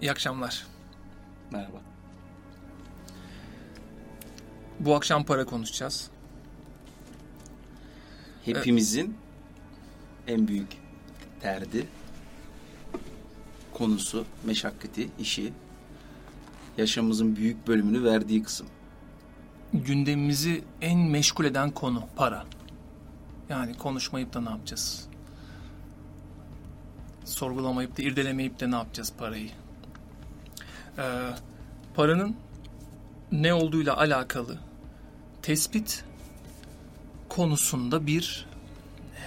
İyi 0.00 0.10
akşamlar. 0.10 0.66
Merhaba. 1.50 1.76
Bu 4.80 4.94
akşam 4.94 5.24
para 5.24 5.44
konuşacağız. 5.44 6.10
Hepimizin 8.44 9.16
en 10.26 10.48
büyük 10.48 10.68
derdi, 11.42 11.86
konusu, 13.74 14.24
meşakkati, 14.44 15.10
işi, 15.18 15.52
yaşamımızın 16.78 17.36
büyük 17.36 17.68
bölümünü 17.68 18.04
verdiği 18.04 18.42
kısım. 18.42 18.66
Gündemimizi 19.74 20.64
en 20.80 21.00
meşgul 21.00 21.44
eden 21.44 21.70
konu 21.70 22.04
para. 22.16 22.46
Yani 23.48 23.74
konuşmayıp 23.74 24.34
da 24.34 24.40
ne 24.40 24.50
yapacağız? 24.50 25.08
Sorgulamayıp 27.24 27.98
da 27.98 28.02
irdelemeyip 28.02 28.60
de 28.60 28.70
ne 28.70 28.74
yapacağız 28.74 29.12
parayı? 29.18 29.50
Ee, 30.98 31.30
paranın 31.94 32.36
ne 33.32 33.54
olduğuyla 33.54 33.96
alakalı 33.96 34.58
tespit 35.42 36.04
konusunda 37.28 38.06
bir 38.06 38.46
e, 39.16 39.22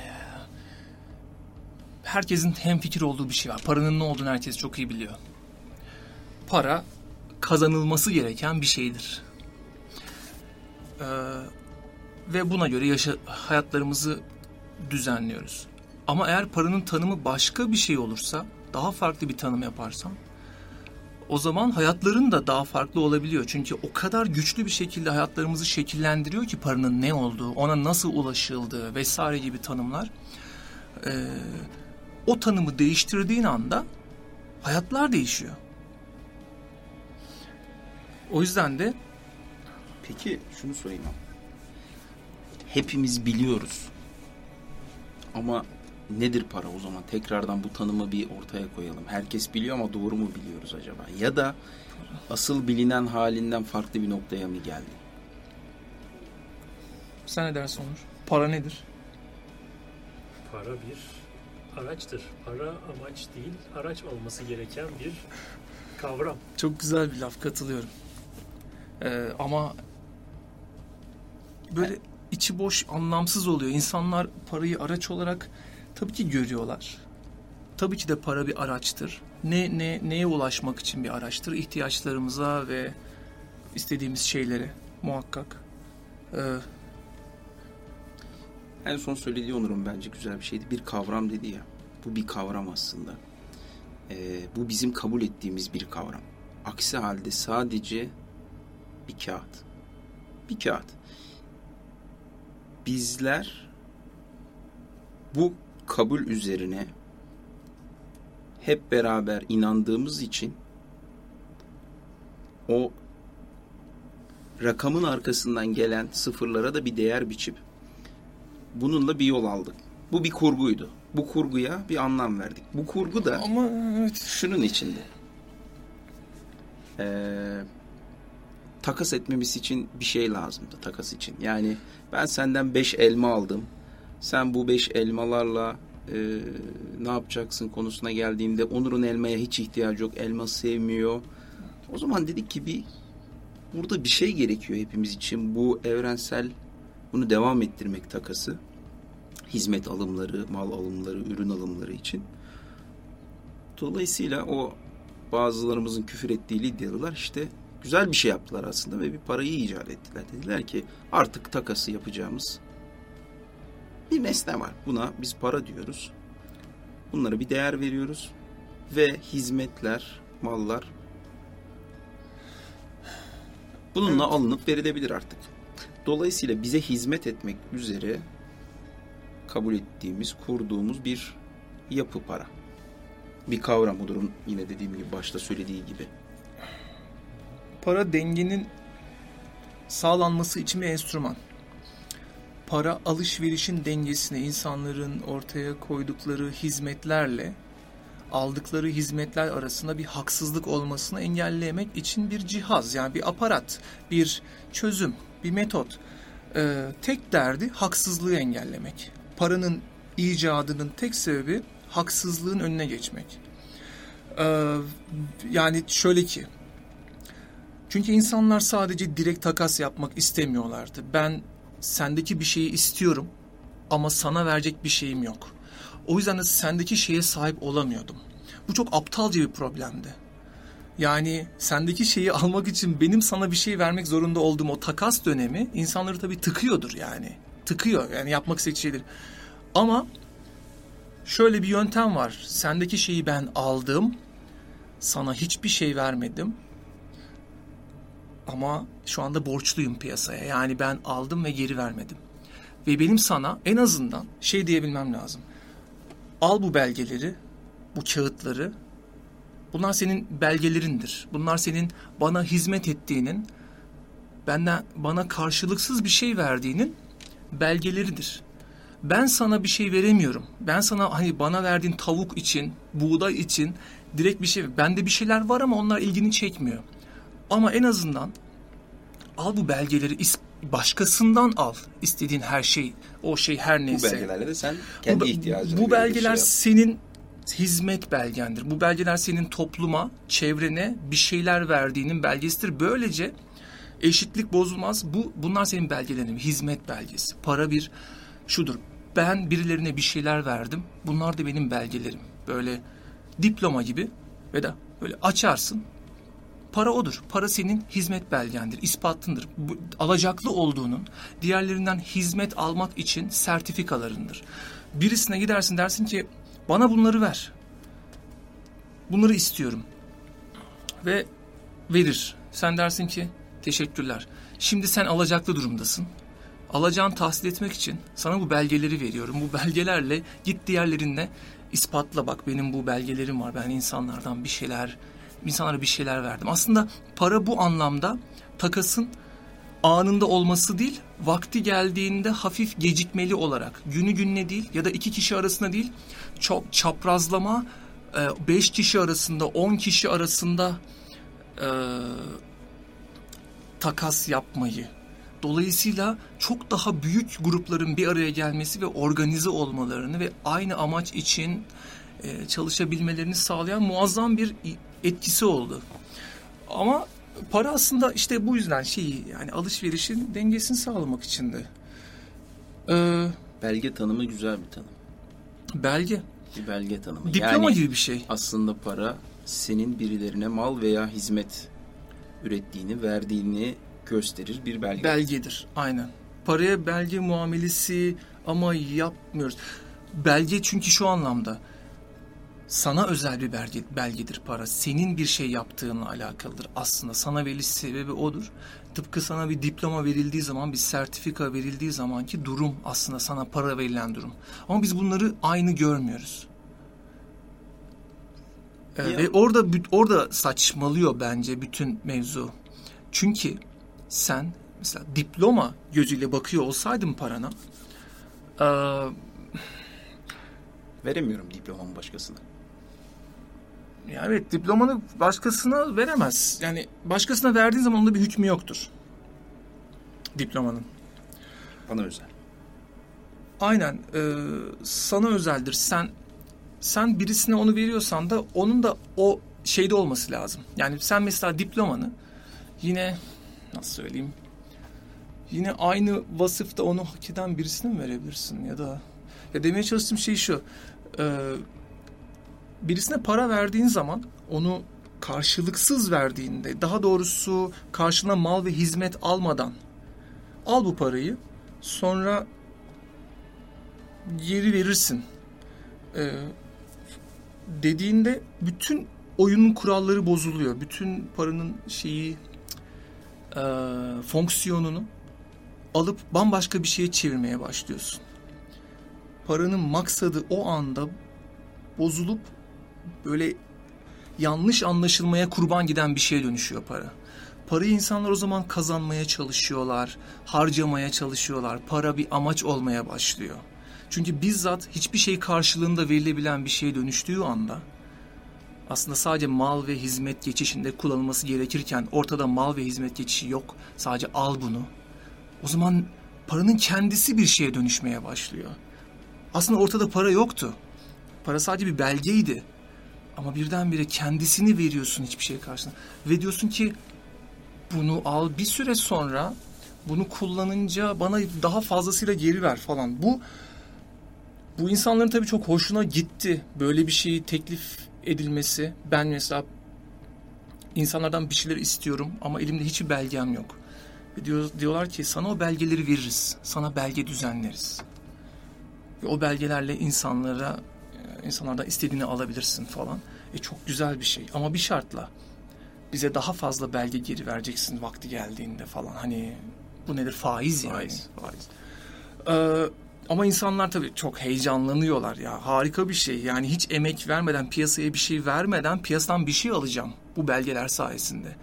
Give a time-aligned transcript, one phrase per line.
[2.03, 3.61] herkesin hemfikir olduğu bir şey var.
[3.65, 5.13] Paranın ne olduğunu herkes çok iyi biliyor.
[6.47, 6.83] Para
[7.41, 9.21] kazanılması gereken bir şeydir.
[10.99, 11.05] Ee,
[12.27, 14.19] ve buna göre yaşa, hayatlarımızı
[14.89, 15.67] düzenliyoruz.
[16.07, 20.11] Ama eğer paranın tanımı başka bir şey olursa, daha farklı bir tanım yaparsam,
[21.31, 23.43] o zaman hayatların da daha farklı olabiliyor.
[23.47, 28.95] Çünkü o kadar güçlü bir şekilde hayatlarımızı şekillendiriyor ki paranın ne olduğu, ona nasıl ulaşıldığı
[28.95, 30.09] vesaire gibi tanımlar.
[31.05, 31.11] Ee,
[32.27, 33.83] o tanımı değiştirdiğin anda
[34.61, 35.53] hayatlar değişiyor.
[38.31, 38.93] O yüzden de
[40.07, 41.03] Peki şunu sorayım.
[42.67, 43.85] Hepimiz biliyoruz.
[45.35, 45.65] Ama
[46.19, 47.03] nedir para o zaman?
[47.11, 49.03] Tekrardan bu tanımı bir ortaya koyalım.
[49.07, 51.05] Herkes biliyor ama doğru mu biliyoruz acaba?
[51.19, 51.55] Ya da
[52.29, 55.01] asıl bilinen halinden farklı bir noktaya mı geldi?
[57.25, 57.99] sen ne dersin Onur?
[58.25, 58.83] Para nedir?
[60.51, 60.97] Para bir
[61.81, 62.21] araçtır.
[62.45, 65.13] Para amaç değil, araç olması gereken bir
[65.97, 66.37] kavram.
[66.57, 67.89] Çok güzel bir laf katılıyorum.
[69.01, 69.75] Ee, ama
[71.75, 71.97] böyle
[72.31, 73.71] içi boş, anlamsız oluyor.
[73.71, 75.49] İnsanlar parayı araç olarak
[76.01, 76.97] tabii ki görüyorlar.
[77.77, 79.21] Tabii ki de para bir araçtır.
[79.43, 81.53] Ne ne neye ulaşmak için bir araçtır?
[81.53, 82.93] İhtiyaçlarımıza ve
[83.75, 84.71] istediğimiz şeylere
[85.01, 85.63] muhakkak.
[86.33, 86.55] Ee,
[88.85, 90.65] En son söylediği Onur'un bence güzel bir şeydi.
[90.71, 91.61] Bir kavram dedi ya.
[92.05, 93.11] Bu bir kavram aslında.
[94.09, 96.21] Ee, bu bizim kabul ettiğimiz bir kavram.
[96.65, 98.09] Aksi halde sadece
[99.07, 99.63] bir kağıt.
[100.49, 100.85] Bir kağıt.
[102.85, 103.69] Bizler
[105.35, 105.53] bu
[105.91, 106.85] kabul üzerine
[108.61, 110.53] hep beraber inandığımız için
[112.69, 112.91] o
[114.63, 117.55] rakamın arkasından gelen sıfırlara da bir değer biçip
[118.75, 119.75] bununla bir yol aldık.
[120.11, 120.89] Bu bir kurguydu.
[121.13, 122.63] Bu kurguya bir anlam verdik.
[122.73, 124.15] Bu kurgu da ama evet.
[124.15, 124.99] şunun içinde.
[126.99, 127.61] Ee,
[128.81, 131.35] takas etmemiz için bir şey lazımdı takas için.
[131.41, 131.77] Yani
[132.11, 133.65] ben senden 5 elma aldım.
[134.21, 135.79] Sen bu 5 elmalarla
[136.13, 136.39] e,
[136.99, 140.17] ne yapacaksın konusuna geldiğimde Onur'un elmaya hiç ihtiyacı yok.
[140.17, 141.21] Elma sevmiyor.
[141.93, 142.83] O zaman dedik ki bir
[143.73, 145.55] burada bir şey gerekiyor hepimiz için.
[145.55, 146.51] Bu evrensel
[147.13, 148.57] bunu devam ettirmek takası.
[149.49, 152.23] Hizmet alımları, mal alımları, ürün alımları için.
[153.81, 154.73] Dolayısıyla o
[155.31, 157.47] bazılarımızın küfür ettiği Lidyalılar işte
[157.83, 160.23] güzel bir şey yaptılar aslında ve bir parayı icat ettiler.
[160.33, 162.59] Dediler ki artık takası yapacağımız
[164.11, 164.71] bir mesne var.
[164.85, 166.11] Buna biz para diyoruz.
[167.11, 168.31] Bunlara bir değer veriyoruz
[168.95, 170.91] ve hizmetler, mallar
[173.95, 175.39] bununla alınıp verilebilir artık.
[176.05, 178.19] Dolayısıyla bize hizmet etmek üzere
[179.47, 181.35] kabul ettiğimiz, kurduğumuz bir
[181.89, 182.45] yapı para.
[183.47, 186.07] Bir kavram bu durum yine dediğim gibi başta söylediği gibi.
[187.81, 188.67] para dengenin
[189.87, 191.35] sağlanması için bir enstrüman.
[192.71, 197.53] Para alışverişin dengesini insanların ortaya koydukları hizmetlerle
[198.31, 203.79] aldıkları hizmetler arasında bir haksızlık olmasını engellemek için bir cihaz yani bir aparat,
[204.11, 204.41] bir
[204.73, 205.99] çözüm, bir metot.
[206.55, 209.11] Ee, tek derdi haksızlığı engellemek.
[209.37, 209.81] Paranın
[210.17, 213.39] icadının tek sebebi haksızlığın önüne geçmek.
[214.37, 214.75] Ee,
[215.51, 216.47] yani şöyle ki
[217.89, 221.03] çünkü insanlar sadece direkt takas yapmak istemiyorlardı.
[221.13, 221.41] Ben
[221.81, 223.27] sendeki bir şeyi istiyorum
[223.89, 225.51] ama sana verecek bir şeyim yok.
[226.07, 228.15] O yüzden de sendeki şeye sahip olamıyordum.
[228.67, 230.15] Bu çok aptalca bir problemdi.
[230.97, 235.67] Yani sendeki şeyi almak için benim sana bir şey vermek zorunda olduğum o takas dönemi
[235.73, 237.37] insanları tabii tıkıyordur yani.
[237.65, 239.01] Tıkıyor yani yapmak istediği.
[239.75, 240.07] Ama
[241.25, 242.39] şöyle bir yöntem var.
[242.47, 244.15] Sendeki şeyi ben aldım.
[244.99, 246.55] Sana hiçbir şey vermedim.
[248.47, 250.43] Ama şu anda borçluyum piyasaya.
[250.45, 252.17] Yani ben aldım ve geri vermedim.
[252.87, 255.41] Ve benim sana en azından şey diyebilmem lazım.
[256.41, 257.35] Al bu belgeleri,
[257.95, 258.73] bu kağıtları
[259.73, 261.27] Bunlar senin belgelerindir.
[261.33, 261.91] Bunlar senin
[262.21, 263.47] bana hizmet ettiğinin,
[264.47, 266.95] benden bana karşılıksız bir şey verdiğinin
[267.51, 268.41] belgeleridir.
[269.03, 270.45] Ben sana bir şey veremiyorum.
[270.59, 273.73] Ben sana hani bana verdiğin tavuk için, buğday için
[274.17, 274.77] direkt bir şey.
[274.77, 276.83] Bende bir şeyler var ama onlar ilgini çekmiyor.
[277.51, 278.31] Ama en azından
[279.37, 280.17] al bu belgeleri
[280.63, 281.73] başkasından al.
[282.01, 282.93] istediğin her şey,
[283.23, 284.07] o şey her neyse.
[284.07, 286.99] Bu belgelerle de sen kendi bu, ihtiyacını Bu belgeler şey senin
[287.53, 288.71] hizmet belgendir.
[288.71, 292.79] Bu belgeler senin topluma, çevrene bir şeyler verdiğinin belgesidir.
[292.79, 293.31] Böylece
[294.01, 295.13] eşitlik bozulmaz.
[295.13, 297.35] Bu bunlar senin belgelerin, hizmet belgesi.
[297.43, 297.91] Para bir
[298.47, 298.75] şudur.
[299.15, 300.83] Ben birilerine bir şeyler verdim.
[301.05, 302.19] Bunlar da benim belgelerim.
[302.47, 302.81] Böyle
[303.41, 304.11] diploma gibi
[304.53, 304.71] ve de
[305.01, 305.83] böyle açarsın.
[306.71, 307.21] Para odur.
[307.29, 309.47] Para senin hizmet belgendir, ispatındır.
[309.57, 311.07] Bu, alacaklı olduğunun
[311.41, 314.41] diğerlerinden hizmet almak için sertifikalarındır.
[314.93, 316.27] Birisine gidersin dersin ki
[316.69, 317.51] bana bunları ver.
[319.09, 319.83] Bunları istiyorum.
[321.05, 321.25] Ve
[321.89, 322.35] verir.
[322.51, 323.27] Sen dersin ki
[323.61, 324.27] teşekkürler.
[324.59, 326.07] Şimdi sen alacaklı durumdasın.
[326.73, 329.35] Alacağını tahsil etmek için sana bu belgeleri veriyorum.
[329.41, 331.29] Bu belgelerle git diğerlerine
[331.71, 333.55] ispatla bak benim bu belgelerim var.
[333.55, 334.97] Ben insanlardan bir şeyler,
[335.45, 336.47] insanlara bir şeyler verdim.
[336.49, 338.17] Aslında para bu anlamda
[338.57, 339.09] takasın
[339.83, 345.35] anında olması değil, vakti geldiğinde hafif gecikmeli olarak, günü gününe değil ya da iki kişi
[345.35, 345.91] arasında değil,
[346.39, 347.65] çok çaprazlama,
[348.15, 350.75] e, beş kişi arasında, on kişi arasında
[351.61, 351.67] e,
[353.79, 354.87] takas yapmayı.
[355.43, 361.63] Dolayısıyla çok daha büyük grupların bir araya gelmesi ve organize olmalarını ve aynı amaç için
[362.23, 364.55] e, çalışabilmelerini sağlayan muazzam bir
[365.03, 365.81] etkisi oldu.
[366.69, 367.07] Ama
[367.51, 371.67] para aslında işte bu yüzden şeyi yani alışverişin dengesini sağlamak içindi.
[372.89, 373.27] Ee,
[373.63, 374.87] belge tanımı güzel bir tanım.
[375.75, 376.21] Belge.
[376.57, 377.33] Bir belge tanımı.
[377.33, 378.25] Diploma yani, gibi bir şey.
[378.29, 381.67] Aslında para senin birilerine mal veya hizmet
[382.43, 383.75] ürettiğini, verdiğini
[384.05, 385.03] gösterir bir belge.
[385.03, 386.09] Belgedir, aynen.
[386.45, 388.15] Paraya belge muamelesi
[388.47, 389.57] ama yapmıyoruz.
[390.13, 391.59] Belge çünkü şu anlamda
[392.71, 394.67] sana özel bir belge, belgedir para.
[394.67, 397.13] Senin bir şey yaptığınla alakalıdır aslında.
[397.13, 398.51] Sana veriliş sebebi odur.
[398.95, 404.15] Tıpkı sana bir diploma verildiği zaman, bir sertifika verildiği zamanki durum aslında sana para verilen
[404.15, 404.33] durum.
[404.69, 406.47] Ama biz bunları aynı görmüyoruz.
[408.97, 412.51] Ee, ve orada orada saçmalıyor bence bütün mevzu.
[413.11, 413.57] Çünkü
[414.09, 417.49] sen mesela diploma gözüyle bakıyor olsaydın parana
[418.59, 418.67] e,
[421.05, 422.50] veremiyorum diplomamı başkasına.
[424.09, 426.59] Ya evet diplomanı başkasına veremez.
[426.61, 428.87] Yani başkasına verdiğin zaman onda bir hükmü yoktur.
[430.37, 430.83] Diplomanın.
[431.89, 432.25] Bana özel.
[433.61, 433.99] Aynen.
[434.13, 434.21] E,
[434.83, 435.73] sana özeldir.
[435.73, 436.09] Sen
[436.79, 440.61] sen birisine onu veriyorsan da onun da o şeyde olması lazım.
[440.77, 442.11] Yani sen mesela diplomanı
[442.81, 443.17] yine
[443.73, 444.33] nasıl söyleyeyim
[445.51, 449.01] yine aynı vasıfta onu hak eden birisine mi verebilirsin ya da
[449.53, 450.61] ya demeye çalıştığım şey şu
[451.19, 451.53] e,
[452.81, 454.81] birisine para verdiğin zaman onu
[455.19, 459.73] karşılıksız verdiğinde daha doğrusu karşına mal ve hizmet almadan
[460.65, 461.37] al bu parayı
[461.81, 462.47] sonra
[464.47, 465.23] geri verirsin
[466.15, 466.31] ee,
[467.83, 469.07] dediğinde bütün
[469.37, 470.81] oyunun kuralları bozuluyor.
[470.81, 472.37] Bütün paranın şeyi
[473.55, 473.61] e,
[474.27, 475.03] fonksiyonunu
[475.93, 478.21] alıp bambaşka bir şeye çevirmeye başlıyorsun.
[479.47, 481.07] Paranın maksadı o anda
[481.97, 482.39] bozulup
[483.25, 483.53] böyle
[484.39, 487.11] yanlış anlaşılmaya kurban giden bir şeye dönüşüyor para.
[487.67, 491.79] Parayı insanlar o zaman kazanmaya çalışıyorlar, harcamaya çalışıyorlar.
[491.87, 493.55] Para bir amaç olmaya başlıyor.
[494.09, 497.79] Çünkü bizzat hiçbir şey karşılığında verilebilen bir şeye dönüştüğü anda
[498.91, 503.75] aslında sadece mal ve hizmet geçişinde kullanılması gerekirken ortada mal ve hizmet geçişi yok.
[503.97, 504.81] Sadece al bunu.
[505.63, 506.05] O zaman
[506.47, 508.69] paranın kendisi bir şeye dönüşmeye başlıyor.
[509.53, 510.73] Aslında ortada para yoktu.
[511.43, 512.63] Para sadece bir belgeydi.
[513.41, 515.95] Ama birdenbire kendisini veriyorsun hiçbir şey karşısında.
[516.25, 516.93] Ve diyorsun ki
[517.95, 519.53] bunu al bir süre sonra
[520.07, 523.21] bunu kullanınca bana daha fazlasıyla geri ver falan.
[523.21, 523.39] Bu
[524.79, 526.61] bu insanların tabii çok hoşuna gitti.
[526.79, 528.93] Böyle bir şeyi teklif edilmesi.
[529.11, 529.63] Ben mesela
[530.95, 533.77] insanlardan bir şeyler istiyorum ama elimde hiçbir belgem yok.
[534.37, 536.57] Ve diyor, diyorlar ki sana o belgeleri veririz.
[536.63, 538.01] Sana belge düzenleriz.
[539.23, 540.79] Ve o belgelerle insanlara
[541.45, 543.19] insanlardan istediğini alabilirsin falan.
[543.53, 545.29] E çok güzel bir şey ama bir şartla
[546.13, 549.13] bize daha fazla belge geri vereceksin vakti geldiğinde falan.
[549.13, 549.53] Hani
[550.07, 550.95] bu nedir faiz yani.
[550.95, 551.27] Faiz.
[551.41, 551.67] faiz.
[552.47, 552.89] Ee,
[553.29, 555.65] Ama insanlar tabii çok heyecanlanıyorlar ya.
[555.65, 556.39] Harika bir şey.
[556.43, 561.55] Yani hiç emek vermeden, piyasaya bir şey vermeden piyasadan bir şey alacağım bu belgeler sayesinde.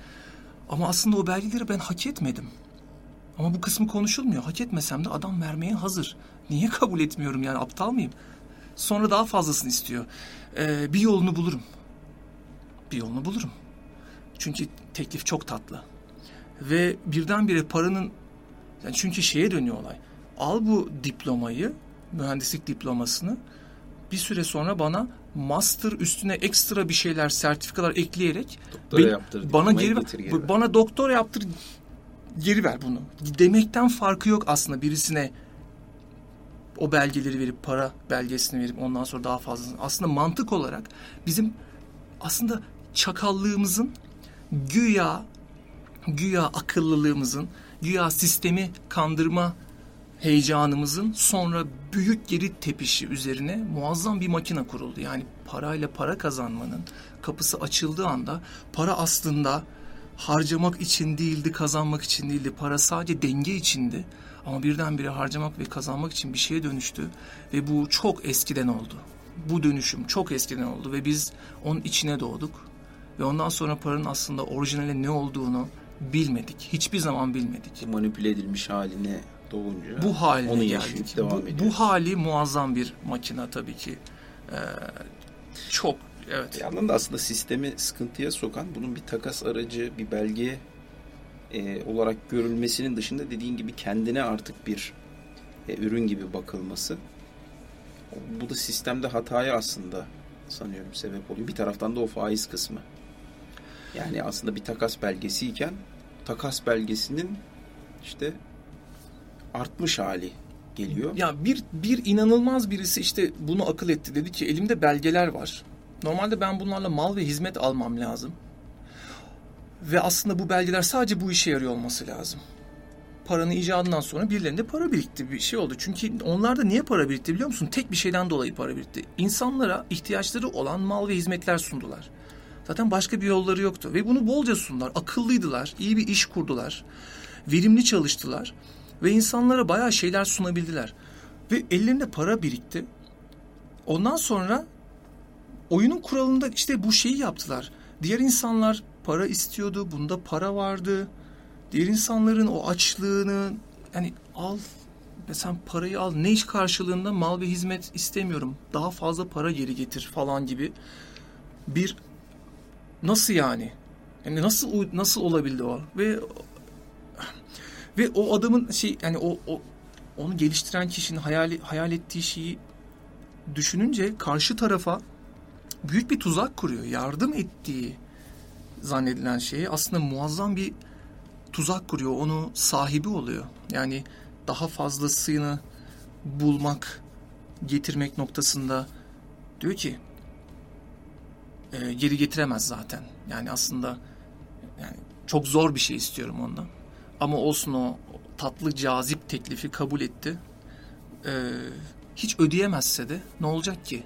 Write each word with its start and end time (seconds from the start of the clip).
Ama 0.69 0.89
aslında 0.89 1.17
o 1.17 1.27
belgeleri 1.27 1.69
ben 1.69 1.79
hak 1.79 2.07
etmedim. 2.07 2.51
Ama 3.39 3.55
bu 3.55 3.61
kısmı 3.61 3.87
konuşulmuyor. 3.87 4.43
Hak 4.43 4.61
etmesem 4.61 5.05
de 5.05 5.09
adam 5.09 5.43
vermeye 5.43 5.75
hazır. 5.75 6.17
Niye 6.51 6.69
kabul 6.69 7.01
etmiyorum 7.01 7.43
yani 7.43 7.59
aptal 7.59 7.91
mıyım? 7.91 8.13
Sonra 8.77 9.11
daha 9.11 9.25
fazlasını 9.25 9.69
istiyor. 9.71 10.05
Ee, 10.57 10.93
bir 10.93 11.01
yolunu 11.01 11.37
bulurum. 11.37 11.63
Bir 12.93 12.97
yolunu 12.97 13.25
bulurum. 13.25 13.51
Çünkü 14.39 14.67
teklif 14.95 15.27
çok 15.27 15.47
tatlı. 15.47 15.83
Ve 16.61 16.97
birdenbire 17.07 17.63
paranın 17.63 18.11
yani 18.85 18.95
çünkü 18.95 19.23
şeye 19.23 19.51
dönüyor 19.51 19.77
olay. 19.77 19.97
Al 20.39 20.67
bu 20.67 20.91
diplomayı, 21.05 21.73
mühendislik 22.13 22.67
diplomasını 22.67 23.37
bir 24.13 24.17
süre 24.17 24.45
sonra 24.45 24.79
bana 24.79 25.07
master 25.35 25.93
üstüne 25.93 26.33
ekstra 26.35 26.89
bir 26.89 26.95
şeyler, 26.95 27.29
sertifikalar 27.29 27.97
ekleyerek 27.97 28.59
Doktora 28.73 29.03
ben- 29.03 29.09
yaptır, 29.11 29.53
bana 29.53 29.73
geri, 29.73 29.95
getir, 29.95 30.19
geri 30.19 30.33
ver. 30.33 30.49
bana 30.49 30.75
doktor 30.75 31.11
yaptır 31.11 31.45
geri 32.39 32.65
ver 32.65 32.79
bunu. 32.83 33.01
Demekten 33.39 33.89
farkı 33.89 34.29
yok 34.29 34.45
aslında 34.47 34.83
birisine 34.83 35.31
o 36.79 36.93
belgeleri 36.93 37.39
verip 37.39 37.63
para 37.63 37.93
belgesini 38.11 38.61
verip 38.61 38.83
ondan 38.83 39.05
sonra 39.05 39.25
daha 39.25 39.39
fazla. 39.39 39.77
Aslında 39.81 40.13
mantık 40.13 40.53
olarak 40.53 40.83
bizim 41.27 41.53
aslında 42.21 42.63
çakallığımızın 42.99 43.91
güya 44.53 45.25
güya 46.07 46.43
akıllılığımızın 46.43 47.49
güya 47.83 48.11
sistemi 48.11 48.71
kandırma 48.89 49.55
heyecanımızın 50.21 51.13
sonra 51.13 51.65
büyük 51.93 52.29
geri 52.29 52.55
tepişi 52.55 53.07
üzerine 53.07 53.57
muazzam 53.57 54.21
bir 54.21 54.29
makine 54.29 54.67
kuruldu. 54.67 55.01
Yani 55.01 55.27
parayla 55.47 55.91
para 55.91 56.19
kazanmanın 56.19 56.81
kapısı 57.23 57.57
açıldığı 57.57 58.07
anda 58.07 58.41
para 58.73 58.99
aslında 58.99 59.63
harcamak 60.17 60.81
için 60.81 61.19
değildi, 61.19 61.53
kazanmak 61.53 62.03
için 62.03 62.31
değildi. 62.31 62.53
Para 62.59 62.79
sadece 62.79 63.23
denge 63.23 63.55
içindi. 63.55 64.05
Ama 64.47 64.63
birdenbire 64.63 65.09
harcamak 65.09 65.59
ve 65.59 65.65
kazanmak 65.65 66.13
için 66.13 66.33
bir 66.33 66.39
şeye 66.39 66.63
dönüştü. 66.63 67.11
Ve 67.53 67.67
bu 67.67 67.89
çok 67.89 68.25
eskiden 68.25 68.69
oldu. 68.69 68.95
Bu 69.51 69.63
dönüşüm 69.63 70.07
çok 70.07 70.33
eskiden 70.33 70.63
oldu 70.67 70.93
ve 70.93 71.05
biz 71.05 71.33
onun 71.65 71.81
içine 71.81 72.21
doğduk. 72.21 72.68
Ve 73.19 73.25
ondan 73.25 73.49
sonra 73.49 73.77
paranın 73.77 74.05
aslında 74.05 74.45
orijinali 74.45 75.03
ne 75.03 75.11
olduğunu 75.11 75.69
bilmedik. 76.01 76.69
Hiçbir 76.73 76.99
zaman 76.99 77.35
bilmedik. 77.35 77.87
manipüle 77.87 78.31
edilmiş 78.31 78.71
haline 78.71 79.21
doğunca 79.51 80.03
Bu 80.03 80.21
haline 80.21 80.51
onu 80.51 80.65
geldik. 80.65 81.17
devam 81.17 81.31
bu, 81.31 81.39
ediyoruz. 81.39 81.65
bu 81.67 81.81
hali 81.81 82.17
muazzam 82.17 82.75
bir 82.75 82.95
makine 83.07 83.51
tabii 83.51 83.77
ki. 83.77 83.99
Ee, 84.53 84.57
çok 85.71 85.97
evet. 86.31 86.55
Bir 86.55 86.61
yandan 86.61 86.89
da 86.89 86.95
aslında 86.95 87.19
sistemi 87.19 87.73
sıkıntıya 87.77 88.31
sokan 88.31 88.67
bunun 88.75 88.97
bir 88.97 89.01
takas 89.01 89.43
aracı, 89.43 89.91
bir 89.99 90.11
belge 90.11 90.59
e, 91.53 91.85
olarak 91.85 92.31
görülmesinin 92.31 92.97
dışında 92.97 93.31
dediğin 93.31 93.57
gibi 93.57 93.77
kendine 93.77 94.23
artık 94.23 94.67
bir 94.67 94.93
e, 95.69 95.77
ürün 95.77 96.07
gibi 96.07 96.33
bakılması. 96.33 96.97
Bu 98.41 98.49
da 98.49 98.55
sistemde 98.55 99.09
hataya 99.09 99.57
aslında 99.57 100.07
sanıyorum 100.49 100.95
sebep 100.95 101.31
oluyor. 101.31 101.49
Bir 101.49 101.55
taraftan 101.55 101.97
da 101.97 102.01
o 102.01 102.07
faiz 102.07 102.47
kısmı. 102.47 102.81
Yani 103.99 104.23
aslında 104.23 104.57
bir 104.57 104.65
takas 104.65 105.03
belgesiyken 105.03 105.75
takas 106.25 106.67
belgesinin 106.67 107.39
işte 108.05 108.33
artmış 109.55 109.99
hali 109.99 110.33
geliyor. 110.77 111.17
Ya 111.17 111.45
bir 111.45 111.65
bir 111.73 112.03
inanılmaz 112.05 112.71
birisi 112.71 113.01
işte 113.01 113.31
bunu 113.39 113.69
akıl 113.69 113.89
etti. 113.89 114.15
Dedi 114.15 114.33
ki 114.33 114.47
elimde 114.47 114.83
belgeler 114.83 115.29
var. 115.29 115.63
Normalde 116.03 116.41
ben 116.41 116.61
bunlarla 116.61 116.89
mal 116.89 117.17
ve 117.17 117.25
hizmet 117.25 117.57
almam 117.57 118.01
lazım. 118.01 118.33
Ve 119.83 120.01
aslında 120.01 120.39
bu 120.39 120.49
belgeler 120.49 120.83
sadece 120.83 121.21
bu 121.21 121.31
işe 121.31 121.51
yarıyor 121.51 121.73
olması 121.73 122.07
lazım. 122.07 122.41
Paranın 123.25 123.51
icadından 123.51 124.01
sonra 124.01 124.31
birilerinde 124.31 124.63
para 124.63 124.93
birikti 124.93 125.31
bir 125.31 125.41
şey 125.41 125.59
oldu. 125.59 125.75
Çünkü 125.79 126.13
onlar 126.25 126.57
da 126.57 126.65
niye 126.65 126.83
para 126.83 127.09
birikti 127.09 127.35
biliyor 127.35 127.49
musun? 127.49 127.67
Tek 127.67 127.91
bir 127.91 127.97
şeyden 127.97 128.31
dolayı 128.31 128.55
para 128.55 128.77
birikti. 128.77 129.03
İnsanlara 129.19 129.87
ihtiyaçları 129.91 130.49
olan 130.49 130.81
mal 130.81 131.09
ve 131.09 131.15
hizmetler 131.15 131.59
sundular. 131.59 132.11
Zaten 132.69 132.91
başka 132.91 133.21
bir 133.21 133.27
yolları 133.27 133.63
yoktu. 133.63 133.91
Ve 133.95 134.07
bunu 134.07 134.27
bolca 134.27 134.57
sundular. 134.57 134.93
Akıllıydılar. 134.95 135.75
iyi 135.79 135.97
bir 135.97 136.09
iş 136.09 136.27
kurdular. 136.27 136.85
Verimli 137.53 137.85
çalıştılar. 137.85 138.55
Ve 139.03 139.11
insanlara 139.11 139.69
bayağı 139.69 139.93
şeyler 139.93 140.25
sunabildiler. 140.25 140.95
Ve 141.53 141.63
ellerinde 141.71 142.11
para 142.11 142.43
birikti. 142.43 142.85
Ondan 143.87 144.17
sonra 144.17 144.67
oyunun 145.71 145.99
kuralında 145.99 146.49
işte 146.49 146.83
bu 146.83 146.93
şeyi 146.93 147.19
yaptılar. 147.19 147.73
Diğer 148.03 148.19
insanlar 148.19 148.83
para 149.05 149.27
istiyordu. 149.27 149.89
Bunda 149.93 150.21
para 150.21 150.55
vardı. 150.55 151.09
Diğer 151.73 151.87
insanların 151.87 152.47
o 152.47 152.69
açlığını 152.69 153.53
yani 153.95 154.13
al 154.35 154.59
sen 155.33 155.57
parayı 155.67 156.01
al. 156.01 156.15
Ne 156.15 156.31
iş 156.31 156.45
karşılığında 156.45 157.13
mal 157.13 157.41
ve 157.41 157.47
hizmet 157.47 157.91
istemiyorum. 157.95 158.57
Daha 158.73 158.91
fazla 158.91 159.29
para 159.29 159.51
geri 159.51 159.75
getir 159.75 160.11
falan 160.15 160.47
gibi 160.47 160.73
bir 161.69 161.97
nasıl 163.03 163.33
yani? 163.33 163.73
Yani 164.25 164.43
nasıl 164.43 164.89
nasıl 164.93 165.21
olabildi 165.21 165.63
o? 165.63 165.81
Ve 165.97 166.21
ve 167.99 168.09
o 168.15 168.37
adamın 168.37 168.71
şey 168.71 168.99
yani 169.03 169.19
o, 169.19 169.39
o 169.47 169.63
onu 170.17 170.37
geliştiren 170.37 170.89
kişinin 170.89 171.19
hayal 171.19 171.59
hayal 171.59 171.93
ettiği 171.93 172.23
şeyi 172.23 172.59
düşününce 173.55 174.19
karşı 174.19 174.57
tarafa 174.57 175.01
büyük 175.85 176.11
bir 176.11 176.21
tuzak 176.21 176.57
kuruyor. 176.57 176.85
Yardım 176.85 177.35
ettiği 177.35 177.97
zannedilen 178.83 179.39
şeyi 179.39 179.69
aslında 179.69 180.03
muazzam 180.03 180.57
bir 180.57 180.73
tuzak 181.53 181.89
kuruyor. 181.89 182.13
Onu 182.13 182.51
sahibi 182.55 183.09
oluyor. 183.09 183.45
Yani 183.73 184.05
daha 184.47 184.69
fazlasını 184.69 185.61
bulmak, 186.25 187.03
getirmek 187.67 188.19
noktasında 188.19 188.87
diyor 189.61 189.75
ki 189.75 189.99
e, 191.73 191.93
geri 191.93 192.17
getiremez 192.17 192.67
zaten. 192.67 193.01
Yani 193.31 193.51
aslında 193.51 193.99
yani 194.81 194.97
çok 195.27 195.47
zor 195.47 195.75
bir 195.75 195.81
şey 195.81 195.97
istiyorum 195.97 196.41
ondan. 196.41 196.67
Ama 197.21 197.37
olsun 197.37 197.73
o 197.75 197.99
tatlı 198.39 198.75
cazip 198.75 199.29
teklifi 199.29 199.69
kabul 199.71 200.01
etti. 200.01 200.39
Ee, 201.27 201.31
hiç 202.17 202.41
ödeyemezse 202.41 203.09
de 203.09 203.21
ne 203.41 203.47
olacak 203.47 203.87
ki? 203.87 204.03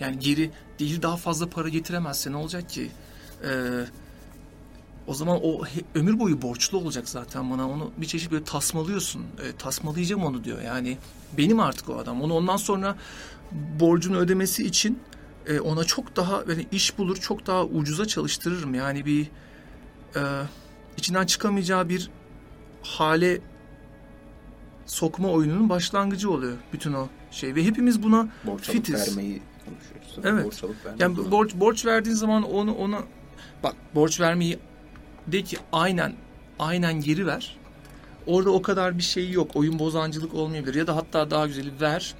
Yani 0.00 0.18
geri 0.18 0.50
değil 0.78 1.02
daha 1.02 1.16
fazla 1.16 1.50
para 1.50 1.68
getiremezse 1.68 2.32
ne 2.32 2.36
olacak 2.36 2.68
ki? 2.70 2.90
Ee, 3.44 3.84
o 5.06 5.14
zaman 5.14 5.38
o 5.42 5.64
he- 5.66 5.84
ömür 5.94 6.18
boyu 6.18 6.42
borçlu 6.42 6.78
olacak 6.78 7.08
zaten 7.08 7.50
bana. 7.50 7.70
Onu 7.70 7.90
bir 7.96 8.06
çeşit 8.06 8.30
böyle 8.30 8.44
tasmalıyorsun. 8.44 9.22
E, 9.22 9.56
tasmalayacağım 9.58 10.24
onu 10.24 10.44
diyor. 10.44 10.62
Yani 10.62 10.98
benim 11.38 11.60
artık 11.60 11.88
o 11.88 11.98
adam. 11.98 12.22
Onu 12.22 12.34
ondan 12.34 12.56
sonra 12.56 12.96
borcunu 13.80 14.16
ödemesi 14.16 14.64
için 14.66 14.98
e, 15.46 15.60
ona 15.60 15.84
çok 15.84 16.16
daha 16.16 16.46
böyle 16.46 16.64
iş 16.72 16.98
bulur, 16.98 17.16
çok 17.16 17.46
daha 17.46 17.64
ucuza 17.64 18.06
çalıştırırım. 18.06 18.74
Yani 18.74 19.06
bir 19.06 19.30
e, 20.16 20.20
içinden 20.96 21.26
çıkamayacağı 21.26 21.88
bir 21.88 22.10
hale 22.82 23.40
sokma 24.86 25.28
oyununun 25.28 25.68
başlangıcı 25.68 26.30
oluyor 26.30 26.56
bütün 26.72 26.92
o 26.92 27.08
şey 27.30 27.54
ve 27.54 27.64
hepimiz 27.64 28.02
buna 28.02 28.28
Borç 28.44 28.62
fitiz. 28.62 29.08
vermeyi 29.08 29.42
konuşuyoruz. 29.64 30.32
Evet. 30.32 30.44
Borç 30.44 30.64
alıp 30.64 30.86
vermeyi 30.86 31.02
Yani 31.02 31.30
borç 31.30 31.54
borç 31.54 31.86
verdiğin 31.86 32.16
zaman 32.16 32.42
onu 32.42 32.74
ona 32.74 32.98
bak 33.62 33.74
borç 33.94 34.20
vermeyi 34.20 34.58
de 35.26 35.42
ki 35.42 35.56
aynen 35.72 36.14
aynen 36.58 37.00
geri 37.00 37.26
ver. 37.26 37.56
Orada 38.26 38.50
o 38.50 38.62
kadar 38.62 38.98
bir 38.98 39.02
şey 39.02 39.30
yok. 39.30 39.50
Oyun 39.54 39.78
bozancılık 39.78 40.34
olmayabilir 40.34 40.74
ya 40.74 40.86
da 40.86 40.96
hatta 40.96 41.30
daha 41.30 41.46
güzeli 41.46 41.80
ver. 41.80 42.14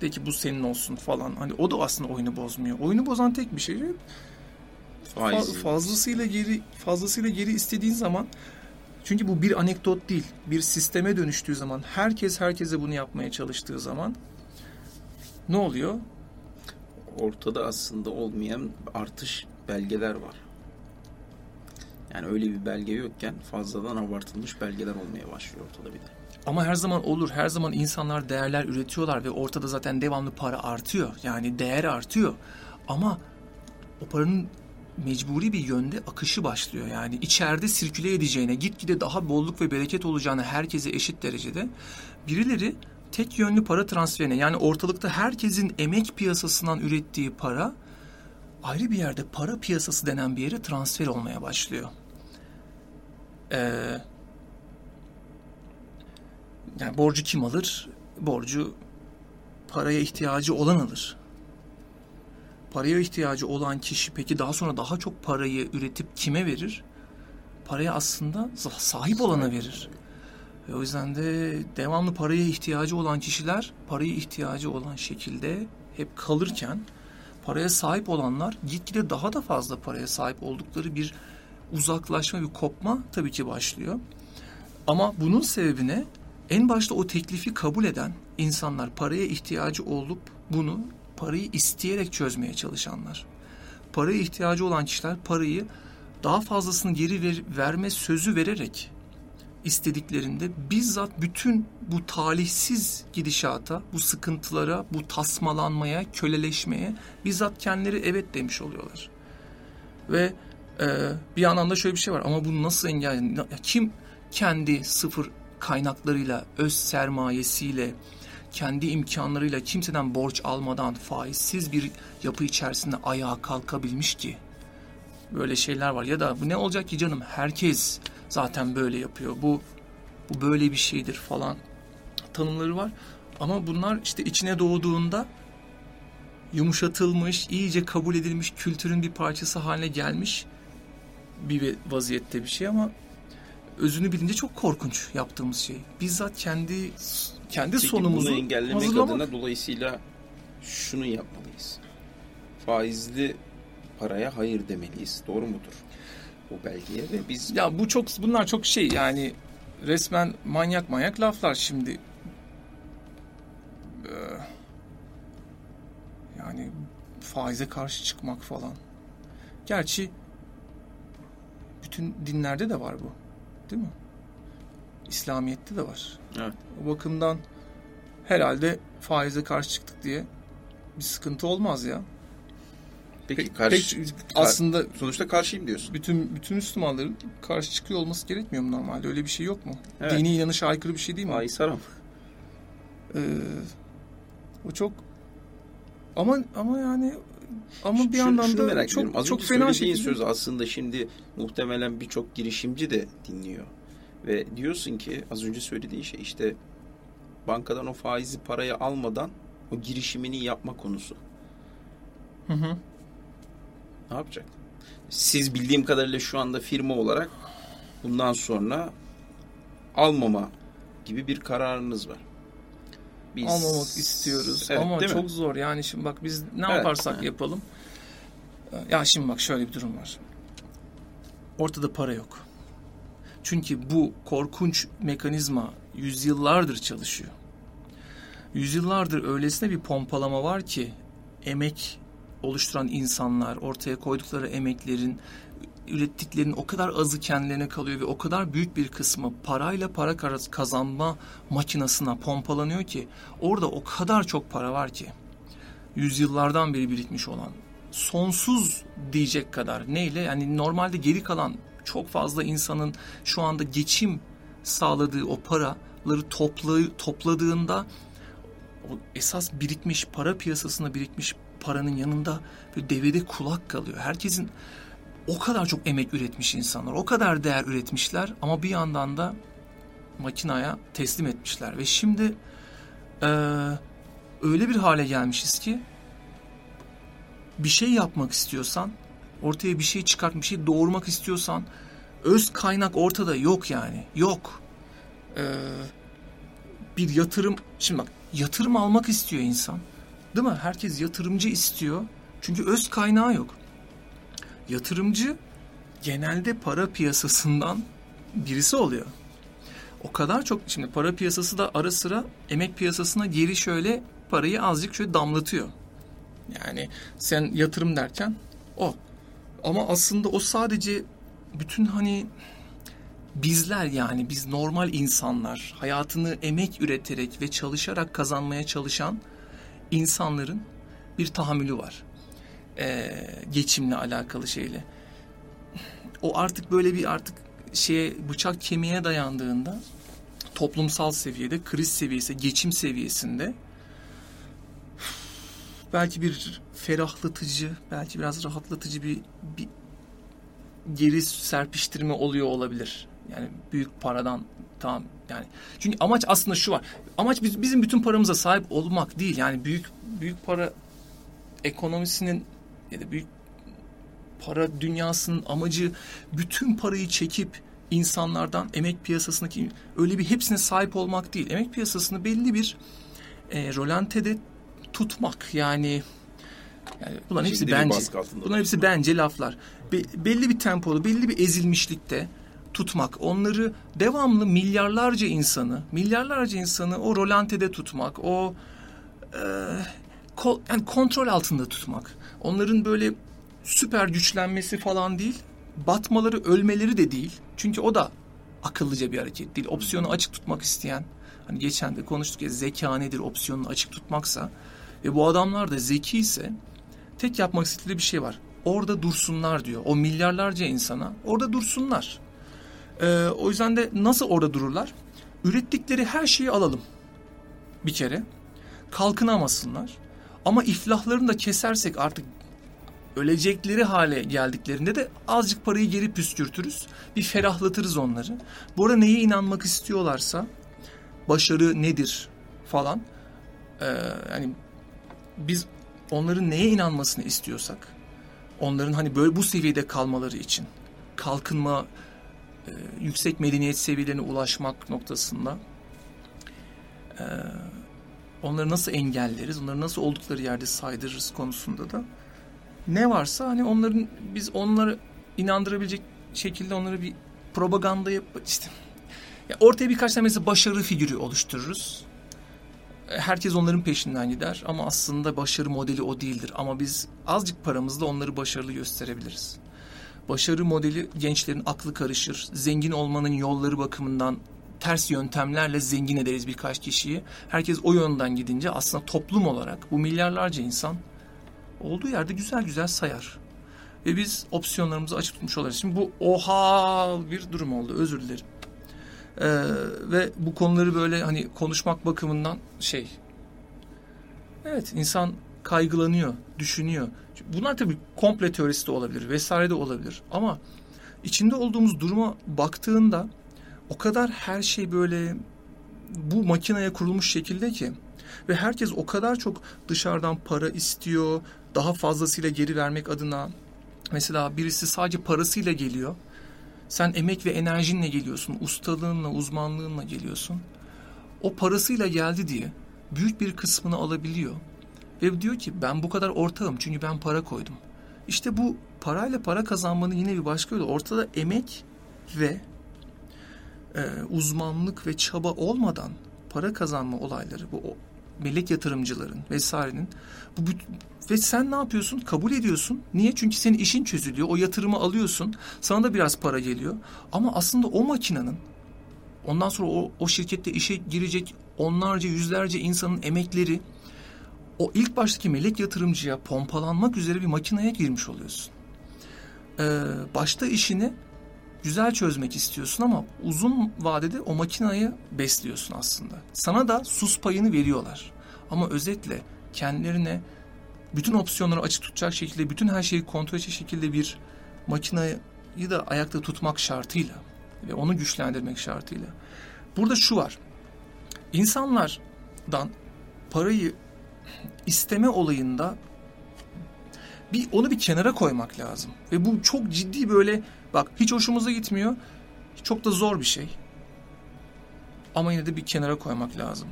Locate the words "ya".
126.04-126.20, 157.56-157.78, 181.84-182.00, 228.90-229.04, 362.90-363.00, 402.42-402.48, 459.48-459.56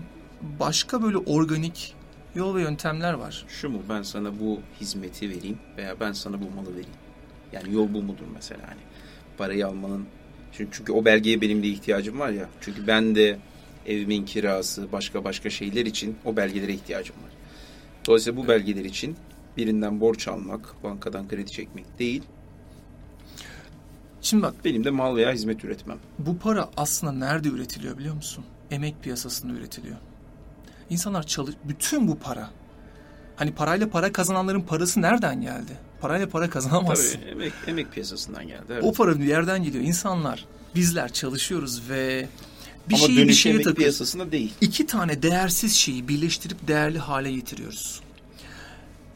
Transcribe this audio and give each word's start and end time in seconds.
Başka 0.60 1.02
böyle 1.02 1.16
organik 1.16 1.94
yol 2.34 2.54
ve 2.54 2.62
yöntemler 2.62 3.12
var. 3.12 3.44
Şu 3.48 3.70
mu 3.70 3.82
ben 3.88 4.02
sana 4.02 4.40
bu 4.40 4.60
hizmeti 4.80 5.30
vereyim 5.30 5.58
veya 5.76 6.00
ben 6.00 6.12
sana 6.12 6.40
bu 6.40 6.50
malı 6.50 6.70
vereyim. 6.70 6.96
Yani 7.52 7.74
yol 7.74 7.94
bu 7.94 8.02
mudur 8.02 8.24
mesela 8.34 8.62
hani 8.68 8.80
parayı 9.38 9.66
almanın 9.66 10.06
çünkü, 10.52 10.76
çünkü 10.76 10.92
o 10.92 11.04
belgeye 11.04 11.40
benim 11.40 11.62
de 11.62 11.66
ihtiyacım 11.66 12.20
var 12.20 12.30
ya. 12.30 12.48
Çünkü 12.60 12.86
ben 12.86 13.14
de 13.14 13.38
evimin 13.86 14.24
kirası 14.24 14.92
başka 14.92 15.24
başka 15.24 15.50
şeyler 15.50 15.86
için 15.86 16.16
o 16.24 16.36
belgelere 16.36 16.72
ihtiyacım 16.72 17.16
var. 17.16 17.32
Dolayısıyla 18.06 18.42
bu 18.42 18.48
belgeler 18.48 18.84
için 18.84 19.16
birinden 19.56 20.00
borç 20.00 20.28
almak, 20.28 20.74
bankadan 20.84 21.28
kredi 21.28 21.50
çekmek 21.52 21.98
değil. 21.98 22.22
Şimdi 24.20 24.42
bak 24.42 24.54
Benim 24.64 24.84
de 24.84 24.90
mal 24.90 25.16
veya 25.16 25.32
hizmet 25.32 25.64
üretmem. 25.64 25.98
bu 26.18 26.38
para 26.38 26.70
aslında 26.76 27.12
nerede 27.12 27.48
üretiliyor 27.48 27.98
biliyor 27.98 28.14
musun? 28.14 28.44
Emek 28.70 29.02
piyasasında 29.02 29.52
üretiliyor. 29.52 29.96
İnsanlar 30.90 31.26
çalış 31.26 31.54
bütün 31.64 32.08
bu 32.08 32.18
para. 32.18 32.50
Hani 33.36 33.52
parayla 33.54 33.88
para 33.90 34.12
kazananların 34.12 34.60
parası 34.60 35.02
nereden 35.02 35.40
geldi? 35.40 35.78
Parayla 36.00 36.28
para 36.28 36.50
kazanamazsın. 36.50 37.20
Tabii 37.20 37.30
emek, 37.30 37.52
emek 37.66 37.92
piyasasından 37.92 38.46
geldi. 38.48 38.64
Evet. 38.70 38.84
O 38.84 38.92
para 38.92 39.18
bir 39.18 39.24
yerden 39.24 39.62
geliyor. 39.62 39.84
İnsanlar, 39.84 40.44
bizler 40.74 41.12
çalışıyoruz 41.12 41.88
ve 41.90 42.28
bir 42.88 42.94
Ama 42.94 43.06
şeyi 43.06 43.28
bir 43.28 43.32
şeye 43.32 43.52
takıyoruz. 43.56 43.78
piyasasında 43.78 44.32
değil. 44.32 44.52
İki 44.60 44.86
tane 44.86 45.22
değersiz 45.22 45.74
şeyi 45.74 46.08
birleştirip 46.08 46.68
değerli 46.68 46.98
hale 46.98 47.32
getiriyoruz. 47.32 48.00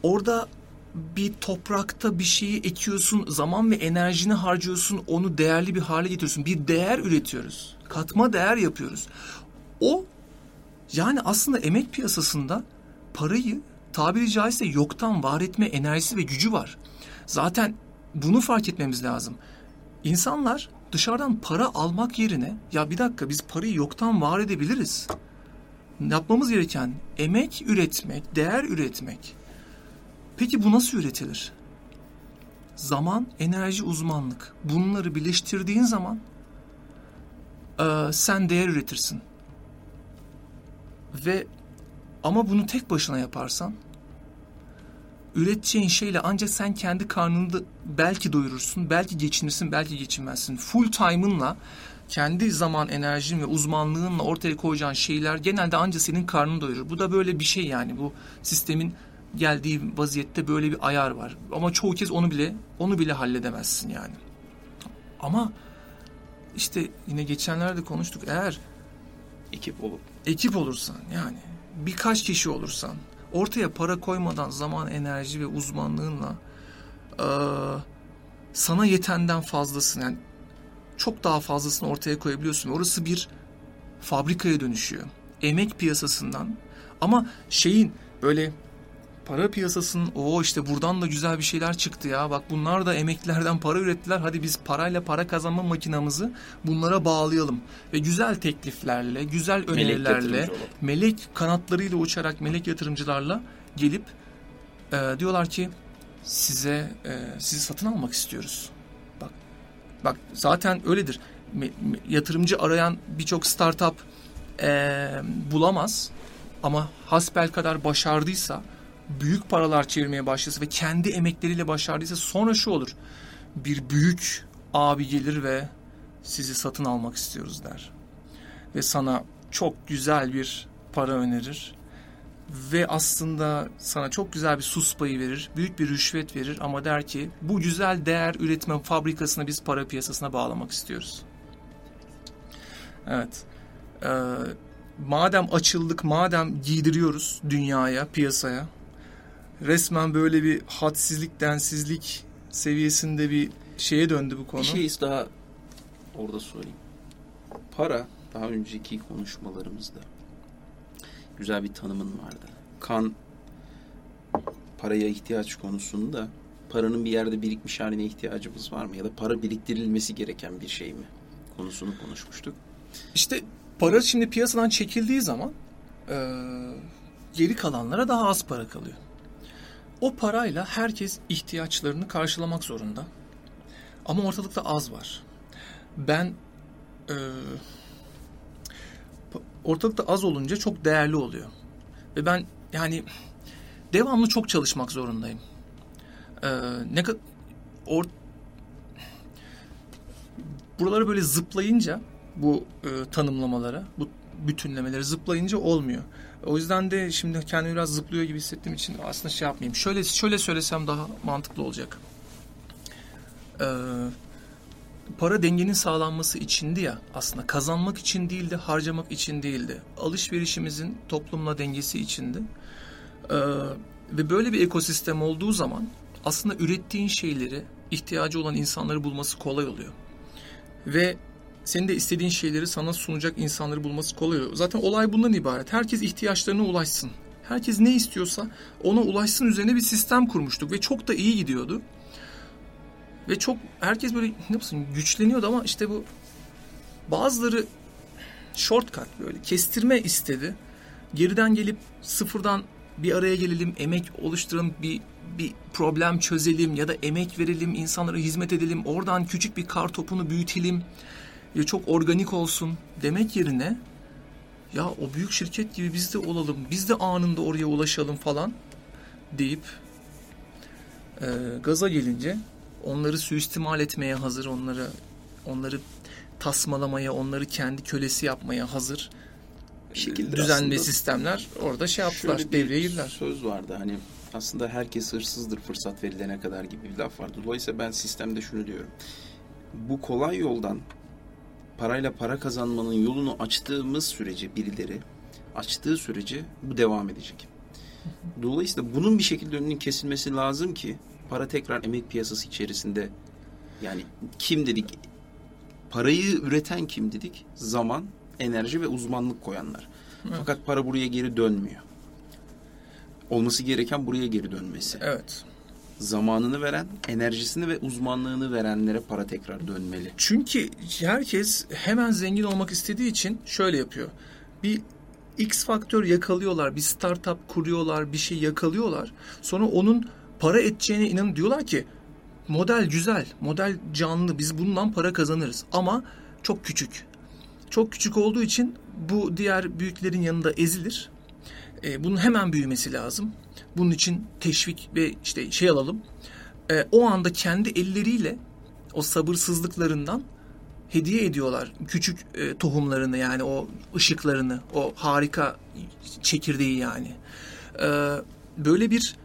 Orada 0.03 0.47
bir 0.95 1.33
toprakta 1.33 2.19
bir 2.19 2.23
şeyi 2.23 2.57
ekiyorsun, 2.57 3.25
zaman 3.27 3.71
ve 3.71 3.75
enerjini 3.75 4.33
harcıyorsun, 4.33 5.03
onu 5.07 5.37
değerli 5.37 5.75
bir 5.75 5.81
hale 5.81 6.07
getiriyorsun. 6.07 6.45
Bir 6.45 6.67
değer 6.67 6.99
üretiyoruz. 6.99 7.75
Katma 7.89 8.33
değer 8.33 8.57
yapıyoruz. 8.57 9.07
O 9.81 10.05
yani 10.93 11.21
aslında 11.21 11.59
emek 11.59 11.93
piyasasında 11.93 12.63
parayı 13.13 13.61
tabiri 13.93 14.31
caizse 14.31 14.65
yoktan 14.65 15.23
var 15.23 15.41
etme 15.41 15.65
enerjisi 15.65 16.17
ve 16.17 16.21
gücü 16.21 16.51
var. 16.51 16.77
Zaten 17.25 17.73
bunu 18.15 18.41
fark 18.41 18.69
etmemiz 18.69 19.03
lazım. 19.03 19.35
İnsanlar 20.03 20.69
dışarıdan 20.91 21.35
para 21.35 21.65
almak 21.73 22.19
yerine 22.19 22.57
ya 22.71 22.89
bir 22.89 22.97
dakika 22.97 23.29
biz 23.29 23.41
parayı 23.41 23.73
yoktan 23.73 24.21
var 24.21 24.39
edebiliriz. 24.39 25.07
Yapmamız 26.09 26.49
gereken 26.49 26.93
emek 27.17 27.63
üretmek, 27.67 28.35
değer 28.35 28.63
üretmek. 28.63 29.35
Peki 30.37 30.63
bu 30.63 30.71
nasıl 30.71 30.97
üretilir? 30.97 31.51
Zaman, 32.75 33.27
enerji, 33.39 33.83
uzmanlık. 33.83 34.53
Bunları 34.63 35.15
birleştirdiğin 35.15 35.83
zaman 35.83 36.19
eee, 37.79 38.09
sen 38.11 38.49
değer 38.49 38.67
üretirsin. 38.67 39.21
Ve 41.25 41.47
ama 42.23 42.49
bunu 42.49 42.65
tek 42.65 42.89
başına 42.89 43.17
yaparsan 43.19 43.73
üreteceğin 45.35 45.87
şeyle 45.87 46.19
ancak 46.19 46.49
sen 46.49 46.73
kendi 46.73 47.07
karnını 47.07 47.63
belki 47.85 48.33
doyurursun, 48.33 48.89
belki 48.89 49.17
geçinirsin, 49.17 49.71
belki 49.71 49.97
geçinmezsin. 49.97 50.57
Full 50.57 50.91
time'ınla 50.91 51.57
kendi 52.09 52.51
zaman, 52.51 52.89
enerjin 52.89 53.39
ve 53.39 53.45
uzmanlığınla 53.45 54.23
ortaya 54.23 54.57
koyacağın 54.57 54.93
şeyler 54.93 55.35
genelde 55.35 55.77
ancak 55.77 56.01
senin 56.01 56.25
karnını 56.25 56.61
doyurur. 56.61 56.89
Bu 56.89 56.99
da 56.99 57.11
böyle 57.11 57.39
bir 57.39 57.45
şey 57.45 57.65
yani 57.65 57.97
bu 57.97 58.13
sistemin 58.43 58.93
geldiği 59.35 59.81
vaziyette 59.97 60.47
böyle 60.47 60.71
bir 60.71 60.87
ayar 60.87 61.11
var. 61.11 61.37
Ama 61.51 61.73
çoğu 61.73 61.91
kez 61.91 62.11
onu 62.11 62.31
bile 62.31 62.55
onu 62.79 62.99
bile 62.99 63.13
halledemezsin 63.13 63.89
yani. 63.89 64.13
Ama 65.19 65.51
işte 66.55 66.87
yine 67.07 67.23
geçenlerde 67.23 67.83
konuştuk. 67.83 68.23
Eğer 68.27 68.59
Ekip 69.53 69.83
olup. 69.83 69.99
ekip 70.25 70.55
olursan 70.57 70.95
yani 71.13 71.37
birkaç 71.85 72.23
kişi 72.23 72.49
olursan 72.49 72.95
ortaya 73.33 73.73
para 73.73 73.99
koymadan 73.99 74.49
zaman, 74.49 74.87
enerji 74.87 75.39
ve 75.39 75.45
uzmanlığınla 75.45 76.35
eee, 77.19 77.25
sana 78.53 78.85
yetenden 78.85 79.41
fazlasını 79.41 80.03
yani 80.03 80.17
çok 80.97 81.23
daha 81.23 81.39
fazlasını 81.39 81.89
ortaya 81.89 82.19
koyabiliyorsun. 82.19 82.69
Orası 82.69 83.05
bir 83.05 83.27
fabrikaya 84.01 84.59
dönüşüyor. 84.59 85.03
Emek 85.41 85.79
piyasasından 85.79 86.55
ama 87.01 87.25
şeyin 87.49 87.91
böyle 88.21 88.51
para 89.27 89.51
piyasasının 89.51 90.11
o 90.15 90.41
işte 90.41 90.67
buradan 90.67 91.01
da 91.01 91.07
güzel 91.07 91.37
bir 91.37 91.43
şeyler 91.43 91.77
çıktı 91.77 92.07
ya. 92.07 92.29
Bak 92.29 92.43
bunlar 92.49 92.85
da 92.85 92.93
emeklilerden 92.95 93.59
para 93.59 93.79
ürettiler. 93.79 94.19
Hadi 94.19 94.43
biz 94.43 94.59
parayla 94.65 95.03
para 95.03 95.27
kazanma 95.27 95.63
makinamızı 95.63 96.31
bunlara 96.65 97.05
bağlayalım. 97.05 97.61
Ve 97.93 97.99
güzel 97.99 98.35
tekliflerle, 98.35 99.23
güzel 99.23 99.63
önerilerle, 99.67 100.37
olalım. 100.37 100.55
melek 100.81 101.29
kanatlarıyla 101.33 101.97
uçarak 101.97 102.41
melek 102.41 102.67
yatırımcılarla 102.67 103.41
gelip 103.75 104.03
e, 104.93 105.19
diyorlar 105.19 105.49
ki 105.49 105.69
size 106.23 106.91
e, 107.05 107.39
sizi 107.39 107.61
satın 107.61 107.85
almak 107.87 108.13
istiyoruz. 108.13 108.69
Bak 109.21 109.29
bak 110.03 110.15
zaten 110.33 110.81
öyledir. 110.87 111.19
Me- 111.57 111.71
me- 111.91 111.99
yatırımcı 112.09 112.59
arayan 112.59 112.97
birçok 113.07 113.45
startup 113.45 113.95
e, 114.61 115.09
bulamaz 115.51 116.11
ama 116.63 116.89
hasbel 117.05 117.47
kadar 117.49 117.83
başardıysa 117.83 118.61
büyük 119.09 119.49
paralar 119.49 119.87
çevirmeye 119.87 120.25
başlasa 120.25 120.61
ve 120.61 120.65
kendi 120.65 121.09
emekleriyle 121.09 121.67
başardıysa 121.67 122.15
sonra 122.15 122.53
şu 122.53 122.71
olur. 122.71 122.95
Bir 123.55 123.89
büyük 123.89 124.45
abi 124.73 125.07
gelir 125.07 125.43
ve 125.43 125.69
sizi 126.23 126.55
satın 126.55 126.85
almak 126.85 127.15
istiyoruz 127.15 127.63
der. 127.63 127.91
Ve 128.75 128.81
sana 128.81 129.23
çok 129.51 129.87
güzel 129.87 130.33
bir 130.33 130.67
para 130.93 131.11
önerir. 131.11 131.75
Ve 132.49 132.87
aslında 132.87 133.69
sana 133.77 134.09
çok 134.09 134.33
güzel 134.33 134.57
bir 134.57 134.63
sus 134.63 134.95
payı 134.95 135.19
verir. 135.19 135.49
Büyük 135.55 135.79
bir 135.79 135.89
rüşvet 135.89 136.35
verir 136.35 136.57
ama 136.61 136.85
der 136.85 137.07
ki 137.07 137.29
bu 137.41 137.59
güzel 137.59 138.05
değer 138.05 138.35
üretme 138.39 138.83
fabrikasını 138.83 139.47
biz 139.47 139.63
para 139.63 139.87
piyasasına 139.87 140.33
bağlamak 140.33 140.71
istiyoruz. 140.71 141.21
Evet. 143.07 143.43
Ee, 144.03 144.09
madem 145.07 145.47
açıldık, 145.51 146.03
madem 146.03 146.61
giydiriyoruz 146.61 147.41
dünyaya, 147.49 148.07
piyasaya, 148.07 148.67
resmen 149.61 150.13
böyle 150.13 150.43
bir 150.43 150.61
hadsizlik, 150.67 151.39
densizlik 151.39 152.23
seviyesinde 152.51 153.29
bir 153.29 153.49
şeye 153.77 154.09
döndü 154.09 154.37
bu 154.39 154.47
konu. 154.47 154.61
Bir 154.61 154.67
şey 154.67 154.89
daha 155.01 155.27
orada 156.15 156.39
sorayım. 156.39 156.75
Para 157.77 158.07
daha 158.33 158.45
önceki 158.47 158.99
konuşmalarımızda 158.99 159.99
güzel 161.37 161.63
bir 161.63 161.73
tanımın 161.73 162.11
vardı. 162.25 162.45
Kan 162.79 163.13
paraya 164.77 165.07
ihtiyaç 165.07 165.55
konusunda 165.55 166.27
paranın 166.69 167.05
bir 167.05 167.11
yerde 167.11 167.41
birikmiş 167.41 167.79
haline 167.79 168.05
ihtiyacımız 168.05 168.73
var 168.73 168.85
mı? 168.85 168.95
Ya 168.97 169.03
da 169.03 169.09
para 169.17 169.41
biriktirilmesi 169.41 170.15
gereken 170.15 170.61
bir 170.61 170.67
şey 170.67 170.93
mi? 170.93 171.05
Konusunu 171.57 171.93
konuşmuştuk. 172.05 172.53
İşte 173.15 173.41
para 173.79 174.01
şimdi 174.01 174.29
piyasadan 174.29 174.69
çekildiği 174.69 175.21
zaman 175.21 175.51
eee, 176.09 176.17
geri 177.33 177.55
kalanlara 177.55 178.07
daha 178.07 178.27
az 178.27 178.45
para 178.45 178.67
kalıyor. 178.67 178.95
O 180.01 180.15
parayla 180.15 180.65
herkes 180.65 181.19
ihtiyaçlarını 181.29 182.07
karşılamak 182.07 182.63
zorunda. 182.63 183.05
Ama 184.05 184.23
ortalıkta 184.23 184.61
az 184.61 184.91
var. 184.91 185.23
Ben 185.97 186.33
pa- 189.33 189.41
ortalıkta 189.63 190.03
az 190.03 190.23
olunca 190.23 190.57
çok 190.57 190.85
değerli 190.85 191.15
oluyor. 191.15 191.47
Ve 192.17 192.25
ben 192.25 192.45
yani 192.73 193.03
devamlı 193.93 194.27
çok 194.27 194.49
çalışmak 194.49 194.91
zorundayım. 194.91 195.39
Eee 196.43 196.49
ne 196.93 197.03
or 197.85 198.05
buraları 200.79 201.07
böyle 201.07 201.21
zıplayınca 201.21 202.01
bu 202.35 202.63
e, 202.83 203.09
tanımlamalara, 203.11 203.83
bu 203.97 204.09
bütünlemeleri 204.47 205.03
zıplayınca 205.03 205.57
olmuyor. 205.57 206.03
O 206.45 206.57
yüzden 206.57 206.91
de 206.91 207.11
şimdi 207.11 207.45
kendimi 207.45 207.75
biraz 207.75 207.89
zıplıyor 207.93 208.23
gibi 208.23 208.37
hissettiğim 208.37 208.75
için 208.75 208.95
aslında 209.03 209.29
şey 209.29 209.47
yapmayayım. 209.47 209.75
Şöyle 209.75 210.03
şöyle 210.03 210.37
söylesem 210.37 210.87
daha 210.87 211.07
mantıklı 211.23 211.63
olacak. 211.63 211.97
Ee, 213.61 213.65
para 215.17 215.43
dengenin 215.43 215.73
sağlanması 215.73 216.37
içindi 216.37 216.81
ya 216.81 216.99
aslında 217.13 217.47
kazanmak 217.47 217.97
için 217.97 218.29
değildi, 218.29 218.55
harcamak 218.55 219.11
için 219.11 219.43
değildi. 219.43 219.81
Alışverişimizin 219.97 220.97
toplumla 221.09 221.57
dengesi 221.57 221.99
içindi. 221.99 222.37
Ee, 223.29 223.35
ve 224.11 224.29
böyle 224.29 224.53
bir 224.53 224.61
ekosistem 224.61 225.21
olduğu 225.21 225.51
zaman 225.51 225.89
aslında 226.25 226.55
ürettiğin 226.55 227.07
şeyleri 227.07 227.63
ihtiyacı 227.91 228.39
olan 228.39 228.55
insanları 228.55 229.03
bulması 229.03 229.39
kolay 229.39 229.65
oluyor. 229.65 229.91
Ve 230.87 231.17
senin 231.67 231.87
de 231.87 231.95
istediğin 231.95 232.29
şeyleri 232.29 232.67
sana 232.67 232.93
sunacak 232.93 233.37
insanları 233.37 233.83
bulması 233.83 234.15
kolay 234.15 234.37
oluyor. 234.37 234.55
Zaten 234.55 234.79
olay 234.79 235.13
bundan 235.13 235.33
ibaret. 235.33 235.73
Herkes 235.73 236.01
ihtiyaçlarına 236.01 236.63
ulaşsın. 236.63 237.11
Herkes 237.47 237.79
ne 237.79 237.95
istiyorsa 237.95 238.47
ona 238.83 239.01
ulaşsın 239.01 239.45
üzerine 239.45 239.75
bir 239.75 239.81
sistem 239.81 240.27
kurmuştuk 240.27 240.71
ve 240.71 240.81
çok 240.81 241.07
da 241.07 241.13
iyi 241.13 241.35
gidiyordu. 241.35 241.81
Ve 243.29 243.39
çok 243.39 243.57
herkes 243.79 244.13
böyle 244.13 244.27
ne 244.27 244.33
yapsın 244.49 244.85
güçleniyordu 244.95 245.47
ama 245.47 245.63
işte 245.63 245.89
bu 245.89 246.03
bazıları 247.11 247.65
shortcut 248.53 249.07
böyle 249.19 249.41
kestirme 249.41 249.99
istedi. 249.99 250.55
Geriden 251.13 251.55
gelip 251.55 251.77
sıfırdan 252.01 252.63
bir 252.97 253.15
araya 253.15 253.35
gelelim, 253.35 253.75
emek 253.77 254.05
oluşturalım, 254.21 254.73
bir 254.81 255.01
bir 255.37 255.53
problem 255.73 256.19
çözelim 256.19 256.75
ya 256.75 256.87
da 256.87 256.93
emek 257.03 257.39
verelim, 257.39 257.73
insanlara 257.75 258.17
hizmet 258.17 258.53
edelim. 258.53 258.85
Oradan 258.85 259.25
küçük 259.25 259.57
bir 259.57 259.65
kar 259.65 259.87
topunu 259.87 260.29
büyütelim. 260.29 260.83
Ya 261.55 261.63
çok 261.63 261.87
organik 261.87 262.33
olsun 262.33 262.77
demek 263.01 263.35
yerine 263.35 263.77
ya 264.73 264.85
o 264.89 265.13
büyük 265.13 265.31
şirket 265.31 265.75
gibi 265.75 265.93
biz 265.93 266.13
de 266.13 266.17
olalım, 266.17 266.57
biz 266.71 266.89
de 266.89 266.93
anında 266.93 267.41
oraya 267.41 267.65
ulaşalım 267.65 268.15
falan 268.15 268.53
deyip 269.37 269.61
e, 271.21 271.25
gaza 271.63 271.89
gelince 271.89 272.37
onları 272.83 273.17
suistimal 273.17 273.79
etmeye 273.79 274.15
hazır, 274.15 274.45
onları 274.45 274.87
onları 275.45 275.79
tasmalamaya, 276.39 277.13
onları 277.13 277.45
kendi 277.45 277.83
kölesi 277.83 278.25
yapmaya 278.25 278.73
hazır 278.73 279.09
Bir 279.93 279.99
şekilde 279.99 280.35
düzenli 280.35 280.79
sistemler 280.79 281.47
orada 281.61 281.87
şey 281.87 282.05
yaptılar, 282.05 282.51
devreye 282.51 282.81
girdiler. 282.81 283.07
söz 283.07 283.45
vardı 283.45 283.75
hani 283.77 283.97
aslında 284.33 284.67
herkes 284.67 285.13
hırsızdır 285.13 285.59
fırsat 285.59 286.03
verilene 286.03 286.39
kadar 286.39 286.63
gibi 286.63 286.89
bir 286.93 286.97
laf 286.97 287.19
vardı. 287.19 287.37
Dolayısıyla 287.45 287.79
ben 287.79 287.91
sistemde 287.91 288.41
şunu 288.41 288.67
diyorum. 288.67 288.89
Bu 289.73 290.01
kolay 290.01 290.37
yoldan 290.37 290.79
parayla 291.77 292.11
para 292.11 292.39
kazanmanın 292.39 292.93
yolunu 292.93 293.35
açtığımız 293.39 294.05
sürece 294.05 294.55
birileri 294.55 294.99
açtığı 295.55 295.97
sürece 295.97 296.45
bu 296.63 296.77
devam 296.77 297.09
edecek. 297.09 297.47
Dolayısıyla 298.41 298.95
bunun 298.95 299.17
bir 299.17 299.23
şekilde 299.23 299.57
önünün 299.57 299.77
kesilmesi 299.77 300.35
lazım 300.35 300.73
ki 300.73 300.97
para 301.29 301.47
tekrar 301.47 301.83
emek 301.83 302.09
piyasası 302.09 302.47
içerisinde 302.47 303.09
yani 303.81 304.03
kim 304.39 304.65
dedik 304.65 304.99
parayı 305.89 306.35
üreten 306.35 306.87
kim 306.87 307.11
dedik? 307.11 307.45
Zaman, 307.55 308.05
enerji 308.39 308.81
ve 308.81 308.87
uzmanlık 308.87 309.41
koyanlar. 309.41 309.87
Evet. 310.27 310.35
Fakat 310.37 310.65
para 310.65 310.85
buraya 310.85 311.07
geri 311.07 311.37
dönmüyor. 311.37 311.81
Olması 313.29 313.63
gereken 313.63 314.07
buraya 314.07 314.27
geri 314.27 314.51
dönmesi. 314.51 314.97
Evet. 315.01 315.45
Zamanını 315.99 316.61
veren, 316.61 316.87
enerjisini 317.07 317.67
ve 317.67 317.77
uzmanlığını 317.77 318.53
verenlere 318.53 318.99
para 318.99 319.27
tekrar 319.27 319.67
dönmeli. 319.67 320.13
Çünkü 320.17 320.69
herkes 320.99 321.65
hemen 321.73 322.11
zengin 322.11 322.43
olmak 322.43 322.71
istediği 322.71 323.09
için 323.09 323.41
şöyle 323.45 323.77
yapıyor. 323.77 324.09
Bir 324.63 324.81
X 325.37 325.65
faktör 325.65 326.03
yakalıyorlar, 326.03 326.75
bir 326.75 326.81
startup 326.81 327.47
kuruyorlar, 327.47 328.13
bir 328.13 328.17
şey 328.17 328.37
yakalıyorlar. 328.37 329.13
Sonra 329.41 329.65
onun 329.65 330.09
para 330.39 330.61
edeceğine 330.61 331.09
inanın 331.09 331.35
diyorlar 331.35 331.65
ki 331.65 331.85
model 332.47 332.85
güzel, 332.85 333.25
model 333.41 333.77
canlı, 333.93 334.37
biz 334.37 334.57
bundan 334.57 334.93
para 334.93 335.13
kazanırız. 335.13 335.65
Ama 335.71 336.03
çok 336.43 336.65
küçük. 336.65 337.05
Çok 337.69 337.91
küçük 337.91 338.17
olduğu 338.17 338.41
için 338.41 338.75
bu 339.09 339.37
diğer 339.37 339.79
büyüklerin 339.79 340.21
yanında 340.21 340.51
ezilir. 340.51 341.09
E, 341.83 342.03
bunun 342.03 342.17
hemen 342.17 342.53
büyümesi 342.53 342.93
lazım. 342.93 343.31
Bunun 343.77 343.91
için 343.91 344.25
teşvik 344.39 344.89
ve 344.95 345.13
işte 345.23 345.51
şey 345.51 345.69
alalım. 345.69 346.01
E, 346.71 346.87
o 346.91 347.07
anda 347.07 347.33
kendi 347.33 347.69
elleriyle 347.69 348.37
o 348.93 349.01
sabırsızlıklarından 349.01 350.23
hediye 350.89 351.25
ediyorlar 351.25 351.73
küçük 351.87 352.19
e, 352.35 352.57
tohumlarını 352.57 353.17
yani 353.17 353.43
o 353.43 353.67
ışıklarını, 353.95 354.59
o 354.73 354.93
harika 354.95 355.55
çekirdeği 356.21 356.77
yani. 356.77 357.15
E, 357.81 357.87
böyle 358.57 358.91
bir 358.91 359.15